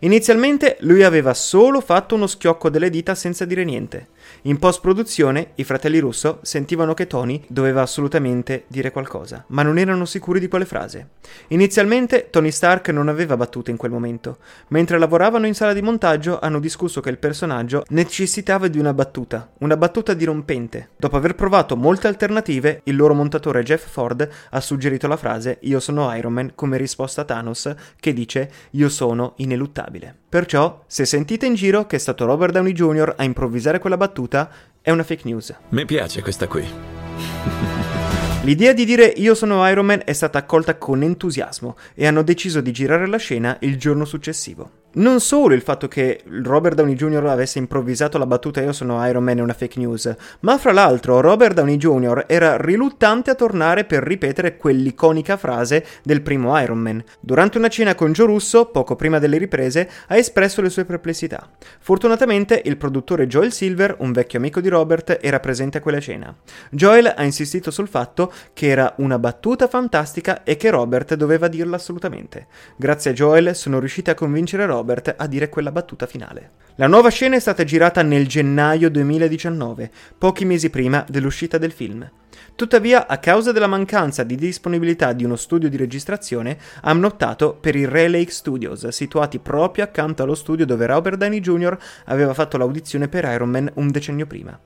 Inizialmente 0.02 0.78
lui 0.82 1.04
aveva 1.04 1.34
solo 1.34 1.82
fatto 1.82 2.16
uno 2.16 2.28
schiocco 2.28 2.70
delle 2.70 2.90
dita 2.90 3.16
senza 3.16 3.46
dire 3.46 3.64
niente. 3.64 4.08
In 4.44 4.60
post-produzione 4.60 5.52
i 5.56 5.64
fratelli 5.64 6.00
Russo 6.00 6.40
sentivano 6.42 6.94
che 6.94 7.08
Tony 7.08 7.44
doveva 7.48 7.82
assolutamente 7.82 8.66
dire 8.68 8.92
qualcosa, 8.92 9.44
ma 9.48 9.64
non 9.64 9.78
erano 9.78 10.06
sicuri 10.06 10.40
di 10.40 10.48
quale 10.48 10.66
frase. 10.66 11.10
Inizialmente 11.48 12.30
Tony 12.30 12.52
Stark 12.52 12.90
non 12.90 13.08
aveva 13.08 13.38
battute 13.38 13.72
in 13.72 13.78
quel 13.78 13.92
momento. 13.92 14.38
Mentre 14.70 14.98
lavoravano 14.98 15.48
in 15.48 15.56
sala 15.56 15.74
di 15.74 15.82
montaggio 15.82 16.40
hanno 16.40 16.60
discusso 16.60 17.02
che 17.02 17.10
il 17.10 17.18
personaggio 17.18 17.84
necessitava 17.90 18.68
di 18.68 18.80
una 18.80 18.94
battuta, 18.94 19.50
una 19.60 19.78
battuta 19.78 20.14
dirompente. 20.14 20.90
Dopo 20.96 21.16
aver 21.16 21.36
provato 21.36 21.76
molte 21.76 22.08
alternative, 22.08 22.82
il 22.84 22.96
loro 22.96 23.14
montatore 23.14 23.64
Jeff 23.64 23.88
Ford 23.90 24.28
ha 24.50 24.62
suggerito 24.62 25.08
la 25.08 25.18
frase 25.18 25.58
Io 25.62 25.80
sono 25.80 26.14
Iron 26.16 26.34
Man 26.34 26.52
come 26.56 26.78
risposta 26.78 27.22
a 27.22 27.26
Thanos 27.26 27.74
che 28.00 28.14
dice 28.14 28.50
Io 28.72 28.90
sono 28.90 29.34
ineluttabile. 29.38 29.67
Perciò, 30.30 30.84
se 30.88 31.06
sentite 31.06 31.46
in 31.46 31.56
giro 31.56 31.86
che 31.86 31.96
è 31.96 32.00
stato 32.00 32.26
Robert 32.26 32.54
Downey 32.54 32.74
Jr. 32.74 33.16
a 33.18 33.24
improvvisare 33.24 33.80
quella 33.80 33.98
battuta, 33.98 34.50
è 34.82 34.92
una 34.92 35.04
fake 35.04 35.24
news. 35.26 35.56
Mi 35.70 35.86
piace 35.86 36.22
questa 36.22 36.48
qui. 36.48 36.66
L'idea 38.44 38.72
di 38.72 38.86
dire 38.86 39.06
io 39.06 39.36
sono 39.36 39.68
Iron 39.68 39.86
Man 39.86 40.02
è 40.06 40.14
stata 40.14 40.38
accolta 40.38 40.78
con 40.78 41.04
entusiasmo 41.04 41.76
e 41.94 42.08
hanno 42.08 42.22
deciso 42.22 42.62
di 42.62 42.72
girare 42.72 43.06
la 43.08 43.18
scena 43.18 43.58
il 43.62 43.78
giorno 43.78 44.06
successivo. 44.06 44.77
Non 44.90 45.20
solo 45.20 45.54
il 45.54 45.62
fatto 45.62 45.88
che 45.90 46.22
Robert 46.42 46.76
Downey 46.76 46.96
Jr. 46.96 47.26
avesse 47.26 47.60
improvvisato 47.60 48.18
la 48.18 48.26
battuta 48.26 48.62
io 48.62 48.72
sono 48.72 49.06
Iron 49.06 49.24
Man 49.24 49.38
è 49.38 49.42
una 49.42 49.54
fake 49.54 49.78
news, 49.80 50.16
ma 50.40 50.58
fra 50.58 50.72
l'altro 50.72 51.20
Robert 51.20 51.54
Downey 51.54 51.76
Jr. 51.76 52.24
era 52.26 52.58
riluttante 52.58 53.30
a 53.30 53.36
tornare 53.36 53.84
per 53.84 54.02
ripetere 54.02 54.56
quell'iconica 54.56 55.36
frase 55.38 55.86
del 56.04 56.22
primo 56.22 56.60
Iron 56.60 56.80
Man. 56.80 57.04
Durante 57.20 57.58
una 57.58 57.68
cena 57.68 57.96
con 57.96 58.14
Joe 58.14 58.28
Russo, 58.28 58.68
poco 58.68 58.96
prima 58.96 59.20
delle 59.20 59.38
riprese, 59.38 59.88
ha 60.08 60.16
espresso 60.16 60.62
le 60.62 60.70
sue 60.70 60.86
perplessità. 60.86 61.48
Fortunatamente 61.80 62.60
il 62.66 62.78
produttore 62.78 63.28
Joel 63.28 63.52
Silver, 63.52 63.98
un 64.00 64.14
vecchio 64.14 64.40
amico 64.40 64.62
di 64.62 64.70
Robert, 64.70 65.20
era 65.22 65.40
presente 65.40 65.78
a 65.78 65.82
quella 65.82 66.00
cena. 66.00 66.34
Joel 66.72 67.14
ha 67.16 67.24
insistito 67.24 67.72
sul 67.72 67.90
fatto 67.90 68.32
che 68.54 68.68
era 68.68 68.94
una 68.98 69.20
battuta 69.20 69.68
fantastica 69.68 70.44
e 70.44 70.56
che 70.56 70.72
Robert 70.72 71.14
doveva 71.14 71.50
dirla 71.50 71.76
assolutamente. 71.76 72.48
Grazie 72.78 73.12
a 73.12 73.14
Joel 73.14 73.56
sono 73.56 73.80
riusciti 73.80 74.10
a 74.10 74.16
convincere 74.16 74.66
Robert 74.66 74.77
Robert 74.78 75.16
a 75.18 75.28
dire 75.28 75.50
quella 75.50 75.72
battuta 75.72 76.06
finale. 76.06 76.52
La 76.76 76.88
nuova 76.88 77.10
scena 77.10 77.36
è 77.36 77.40
stata 77.40 77.64
girata 77.64 78.04
nel 78.04 78.28
gennaio 78.28 78.92
2019, 78.92 79.90
pochi 80.18 80.46
mesi 80.46 80.70
prima 80.70 81.04
dell'uscita 81.10 81.58
del 81.58 81.72
film. 81.72 82.08
Tuttavia, 82.56 83.08
a 83.08 83.18
causa 83.18 83.52
della 83.52 83.68
mancanza 83.68 84.24
di 84.24 84.36
disponibilità 84.36 85.14
di 85.14 85.24
uno 85.24 85.36
studio 85.36 85.70
di 85.70 85.78
registrazione, 85.78 86.58
hanno 86.82 87.08
optato 87.08 87.56
per 87.60 87.76
i 87.76 87.86
Ray 87.86 88.10
Lake 88.10 88.32
Studios, 88.32 88.88
situati 88.90 89.40
proprio 89.40 89.84
accanto 89.84 90.22
allo 90.22 90.36
studio 90.36 90.66
dove 90.66 90.86
Robert 90.86 91.18
Downey 91.18 91.40
Jr. 91.40 91.78
aveva 92.06 92.34
fatto 92.36 92.58
l'audizione 92.58 93.08
per 93.08 93.26
Iron 93.26 93.50
Man 93.50 93.72
un 93.76 93.90
decennio 93.90 94.28
prima. 94.28 94.60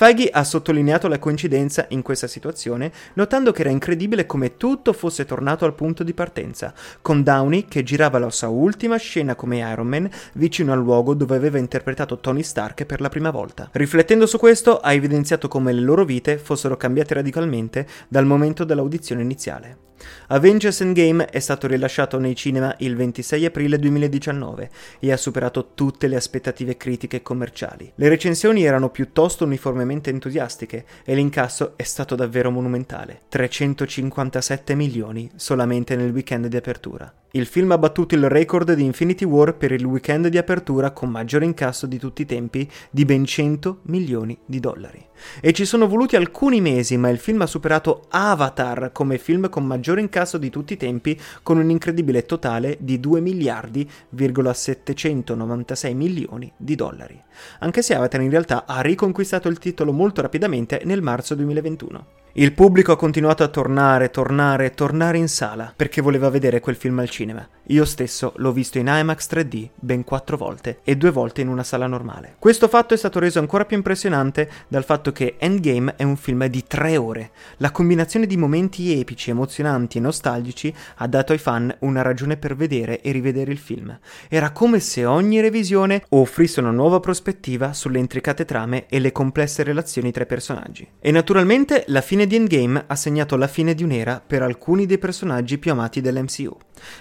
Feige 0.00 0.30
ha 0.30 0.44
sottolineato 0.44 1.08
la 1.08 1.18
coincidenza 1.18 1.84
in 1.90 2.00
questa 2.00 2.26
situazione, 2.26 2.90
notando 3.16 3.52
che 3.52 3.60
era 3.60 3.68
incredibile 3.68 4.24
come 4.24 4.56
tutto 4.56 4.94
fosse 4.94 5.26
tornato 5.26 5.66
al 5.66 5.74
punto 5.74 6.02
di 6.02 6.14
partenza, 6.14 6.72
con 7.02 7.22
Downey 7.22 7.66
che 7.66 7.82
girava 7.82 8.18
la 8.18 8.30
sua 8.30 8.48
ultima 8.48 8.96
scena 8.96 9.34
come 9.34 9.58
Iron 9.58 9.86
Man 9.86 10.08
vicino 10.32 10.72
al 10.72 10.78
luogo 10.78 11.12
dove 11.12 11.36
aveva 11.36 11.58
interpretato 11.58 12.18
Tony 12.18 12.42
Stark 12.42 12.86
per 12.86 13.02
la 13.02 13.10
prima 13.10 13.28
volta. 13.28 13.68
Riflettendo 13.72 14.24
su 14.24 14.38
questo, 14.38 14.80
ha 14.80 14.94
evidenziato 14.94 15.48
come 15.48 15.70
le 15.70 15.82
loro 15.82 16.06
vite 16.06 16.38
fossero 16.38 16.78
cambiate 16.78 17.12
radicalmente 17.12 17.86
dal 18.08 18.24
momento 18.24 18.64
dell'audizione 18.64 19.20
iniziale. 19.20 19.88
Avengers 20.28 20.80
Endgame 20.80 21.26
è 21.26 21.38
stato 21.40 21.66
rilasciato 21.66 22.18
nei 22.18 22.34
cinema 22.34 22.74
il 22.78 22.96
26 22.96 23.44
aprile 23.44 23.78
2019 23.78 24.70
e 24.98 25.12
ha 25.12 25.16
superato 25.16 25.72
tutte 25.74 26.08
le 26.08 26.16
aspettative 26.16 26.76
critiche 26.76 27.18
e 27.18 27.22
commerciali. 27.22 27.92
Le 27.94 28.08
recensioni 28.08 28.64
erano 28.64 28.90
piuttosto 28.90 29.44
uniformemente 29.44 29.88
entusiastiche 29.92 30.84
e 31.04 31.14
l'incasso 31.14 31.72
è 31.76 31.82
stato 31.82 32.14
davvero 32.14 32.50
monumentale. 32.50 33.22
357 33.28 34.74
milioni 34.74 35.30
solamente 35.34 35.96
nel 35.96 36.12
weekend 36.12 36.46
di 36.46 36.56
apertura. 36.56 37.12
Il 37.32 37.46
film 37.46 37.70
ha 37.70 37.78
battuto 37.78 38.16
il 38.16 38.28
record 38.28 38.72
di 38.72 38.82
Infinity 38.82 39.24
War 39.24 39.54
per 39.54 39.70
il 39.70 39.84
weekend 39.84 40.26
di 40.26 40.36
apertura 40.36 40.90
con 40.90 41.10
maggiore 41.10 41.44
incasso 41.44 41.86
di 41.86 41.96
tutti 41.96 42.22
i 42.22 42.26
tempi 42.26 42.68
di 42.90 43.04
ben 43.04 43.24
100 43.24 43.82
milioni 43.82 44.36
di 44.44 44.58
dollari. 44.58 45.06
E 45.40 45.52
ci 45.52 45.64
sono 45.64 45.86
voluti 45.86 46.16
alcuni 46.16 46.60
mesi, 46.60 46.96
ma 46.96 47.08
il 47.08 47.18
film 47.18 47.42
ha 47.42 47.46
superato 47.46 48.06
Avatar 48.08 48.90
come 48.90 49.16
film 49.16 49.48
con 49.48 49.64
maggiore 49.64 50.00
incasso 50.00 50.38
di 50.38 50.50
tutti 50.50 50.72
i 50.72 50.76
tempi 50.76 51.16
con 51.44 51.58
un 51.58 51.70
incredibile 51.70 52.26
totale 52.26 52.78
di 52.80 52.98
2 52.98 53.20
miliardi,796 53.20 55.94
milioni 55.94 56.52
di 56.56 56.74
dollari. 56.74 57.22
Anche 57.60 57.82
se 57.82 57.94
Avatar 57.94 58.22
in 58.22 58.30
realtà 58.30 58.66
ha 58.66 58.80
riconquistato 58.80 59.46
il 59.46 59.60
titolo 59.60 59.92
molto 59.92 60.20
rapidamente 60.20 60.82
nel 60.84 61.00
marzo 61.00 61.36
2021. 61.36 62.18
Il 62.34 62.52
pubblico 62.52 62.92
ha 62.92 62.96
continuato 62.96 63.42
a 63.42 63.48
tornare, 63.48 64.08
tornare, 64.08 64.72
tornare 64.72 65.18
in 65.18 65.26
sala 65.26 65.72
perché 65.74 66.00
voleva 66.00 66.30
vedere 66.30 66.60
quel 66.60 66.76
film 66.76 67.00
al 67.00 67.10
cinema. 67.10 67.44
Io 67.70 67.84
stesso 67.84 68.34
l'ho 68.36 68.52
visto 68.52 68.78
in 68.78 68.86
IMAX 68.86 69.28
3D 69.32 69.68
ben 69.74 70.04
quattro 70.04 70.36
volte 70.36 70.78
e 70.84 70.96
due 70.96 71.10
volte 71.10 71.40
in 71.40 71.48
una 71.48 71.64
sala 71.64 71.88
normale. 71.88 72.36
Questo 72.38 72.68
fatto 72.68 72.94
è 72.94 72.96
stato 72.96 73.18
reso 73.18 73.40
ancora 73.40 73.64
più 73.64 73.76
impressionante 73.76 74.48
dal 74.68 74.84
fatto 74.84 75.10
che 75.10 75.36
Endgame 75.38 75.94
è 75.96 76.04
un 76.04 76.16
film 76.16 76.46
di 76.46 76.62
tre 76.62 76.96
ore. 76.96 77.30
La 77.56 77.72
combinazione 77.72 78.26
di 78.26 78.36
momenti 78.36 78.98
epici, 78.98 79.30
emozionanti 79.30 79.98
e 79.98 80.00
nostalgici 80.00 80.72
ha 80.96 81.06
dato 81.08 81.32
ai 81.32 81.38
fan 81.38 81.74
una 81.80 82.02
ragione 82.02 82.36
per 82.36 82.54
vedere 82.54 83.00
e 83.00 83.10
rivedere 83.10 83.50
il 83.50 83.58
film. 83.58 83.96
Era 84.28 84.52
come 84.52 84.78
se 84.78 85.04
ogni 85.04 85.40
revisione 85.40 86.04
offrisse 86.10 86.60
una 86.60 86.70
nuova 86.70 87.00
prospettiva 87.00 87.72
sulle 87.72 87.98
intricate 87.98 88.44
trame 88.44 88.86
e 88.88 89.00
le 89.00 89.10
complesse 89.10 89.64
relazioni 89.64 90.12
tra 90.12 90.22
i 90.22 90.26
personaggi. 90.26 90.88
E 91.00 91.10
naturalmente 91.10 91.84
la 91.88 92.00
fine 92.00 92.19
fine 92.20 92.26
di 92.26 92.36
Endgame 92.36 92.84
ha 92.86 92.96
segnato 92.96 93.36
la 93.36 93.46
fine 93.46 93.74
di 93.74 93.82
un'era 93.82 94.22
per 94.24 94.42
alcuni 94.42 94.84
dei 94.84 94.98
personaggi 94.98 95.56
più 95.56 95.72
amati 95.72 96.02
dell'MCU. 96.02 96.54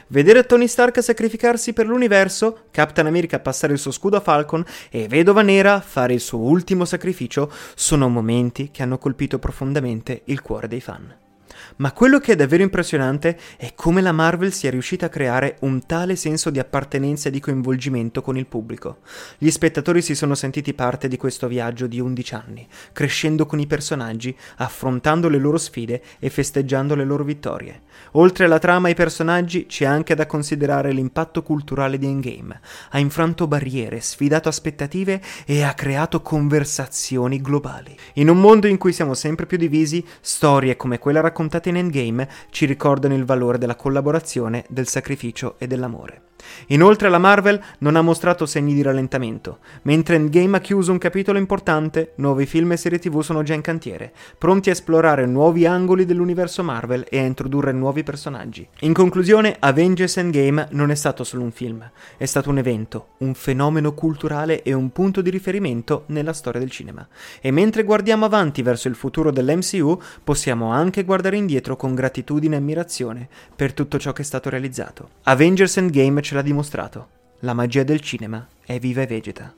Vedere 0.07 0.45
Tony 0.45 0.67
Stark 0.67 1.03
sacrificarsi 1.03 1.73
per 1.73 1.87
l'universo, 1.87 2.67
Captain 2.71 3.07
America 3.07 3.39
passare 3.39 3.73
il 3.73 3.79
suo 3.79 3.91
scudo 3.91 4.15
a 4.15 4.21
Falcon 4.21 4.63
e 4.89 5.07
Vedova 5.09 5.41
Nera 5.41 5.81
fare 5.81 6.13
il 6.13 6.21
suo 6.21 6.39
ultimo 6.39 6.85
sacrificio 6.85 7.51
sono 7.75 8.07
momenti 8.07 8.69
che 8.71 8.83
hanno 8.83 8.97
colpito 8.97 9.39
profondamente 9.39 10.21
il 10.25 10.41
cuore 10.41 10.67
dei 10.67 10.81
fan. 10.81 11.28
Ma 11.77 11.91
quello 11.91 12.19
che 12.19 12.33
è 12.33 12.35
davvero 12.35 12.63
impressionante 12.63 13.37
è 13.57 13.73
come 13.75 14.01
la 14.01 14.11
Marvel 14.11 14.53
sia 14.53 14.69
riuscita 14.69 15.07
a 15.07 15.09
creare 15.09 15.57
un 15.61 15.85
tale 15.85 16.15
senso 16.15 16.49
di 16.49 16.59
appartenenza 16.59 17.27
e 17.27 17.31
di 17.31 17.39
coinvolgimento 17.39 18.21
con 18.21 18.37
il 18.37 18.47
pubblico. 18.47 18.99
Gli 19.37 19.49
spettatori 19.49 20.01
si 20.01 20.15
sono 20.15 20.35
sentiti 20.35 20.73
parte 20.73 21.07
di 21.07 21.17
questo 21.17 21.47
viaggio 21.47 21.87
di 21.87 21.99
11 21.99 22.35
anni, 22.35 22.67
crescendo 22.93 23.45
con 23.45 23.59
i 23.59 23.67
personaggi, 23.67 24.35
affrontando 24.57 25.29
le 25.29 25.37
loro 25.37 25.57
sfide 25.57 26.01
e 26.19 26.29
festeggiando 26.29 26.95
le 26.95 27.03
loro 27.03 27.23
vittorie. 27.23 27.81
Oltre 28.13 28.45
alla 28.45 28.59
trama 28.59 28.87
e 28.87 28.91
ai 28.91 28.95
personaggi 28.95 29.65
c'è 29.65 29.85
anche 29.85 30.15
da 30.15 30.25
considerare 30.25 30.91
l'impatto 30.91 31.43
culturale 31.43 31.97
di 31.97 32.05
Endgame. 32.05 32.59
Ha 32.91 32.99
infranto 32.99 33.47
barriere, 33.47 33.99
sfidato 33.99 34.49
aspettative 34.49 35.21
e 35.45 35.63
ha 35.63 35.73
creato 35.73 36.21
conversazioni 36.21 37.41
globali. 37.41 37.95
In 38.13 38.29
un 38.29 38.39
mondo 38.39 38.67
in 38.67 38.77
cui 38.77 38.93
siamo 38.93 39.13
sempre 39.13 39.45
più 39.45 39.57
divisi, 39.57 40.05
storie 40.21 40.75
come 40.75 40.97
quella 40.99 41.19
raccontata 41.19 41.48
raccontate 41.49 41.69
in 41.69 41.77
Endgame 41.77 42.29
ci 42.51 42.65
ricordano 42.67 43.15
il 43.15 43.25
valore 43.25 43.57
della 43.57 43.75
collaborazione, 43.75 44.65
del 44.69 44.87
sacrificio 44.87 45.55
e 45.57 45.65
dell'amore. 45.65 46.28
Inoltre 46.67 47.09
la 47.09 47.17
Marvel 47.17 47.61
non 47.79 47.95
ha 47.95 48.01
mostrato 48.01 48.45
segni 48.45 48.73
di 48.73 48.81
rallentamento. 48.81 49.59
Mentre 49.83 50.15
Endgame 50.15 50.57
ha 50.57 50.61
chiuso 50.61 50.91
un 50.91 50.97
capitolo 50.97 51.37
importante, 51.37 52.13
nuovi 52.15 52.45
film 52.45 52.71
e 52.71 52.77
serie 52.77 52.99
tv 52.99 53.21
sono 53.21 53.43
già 53.43 53.53
in 53.53 53.61
cantiere, 53.61 54.11
pronti 54.37 54.69
a 54.69 54.73
esplorare 54.73 55.25
nuovi 55.25 55.65
angoli 55.65 56.05
dell'universo 56.05 56.63
Marvel 56.63 57.05
e 57.09 57.19
a 57.19 57.23
introdurre 57.23 57.71
nuovi 57.71 58.03
personaggi. 58.03 58.67
In 58.81 58.93
conclusione, 58.93 59.55
Avengers 59.59 60.17
Endgame 60.17 60.67
non 60.71 60.91
è 60.91 60.95
stato 60.95 61.23
solo 61.23 61.43
un 61.43 61.51
film, 61.51 61.89
è 62.17 62.25
stato 62.25 62.49
un 62.49 62.57
evento, 62.57 63.09
un 63.19 63.33
fenomeno 63.33 63.93
culturale 63.93 64.63
e 64.63 64.73
un 64.73 64.91
punto 64.91 65.21
di 65.21 65.29
riferimento 65.29 66.03
nella 66.07 66.33
storia 66.33 66.59
del 66.59 66.69
cinema. 66.69 67.07
E 67.41 67.51
mentre 67.51 67.83
guardiamo 67.83 68.25
avanti 68.25 68.61
verso 68.61 68.87
il 68.87 68.95
futuro 68.95 69.31
dell'MCU, 69.31 69.99
possiamo 70.23 70.71
anche 70.71 71.03
guardare 71.03 71.37
indietro 71.37 71.75
con 71.75 71.95
gratitudine 71.95 72.55
e 72.55 72.59
ammirazione 72.59 73.27
per 73.55 73.73
tutto 73.73 73.97
ciò 73.97 74.13
che 74.13 74.21
è 74.21 74.25
stato 74.25 74.49
realizzato. 74.49 75.09
Avengers 75.23 75.77
Endgame 75.77 76.21
ce 76.29 76.35
l'ha 76.35 76.41
dimostrato. 76.43 77.07
La 77.39 77.55
magia 77.55 77.81
del 77.81 78.01
cinema 78.01 78.47
è 78.63 78.77
viva 78.77 79.01
e 79.01 79.07
vegeta. 79.07 79.51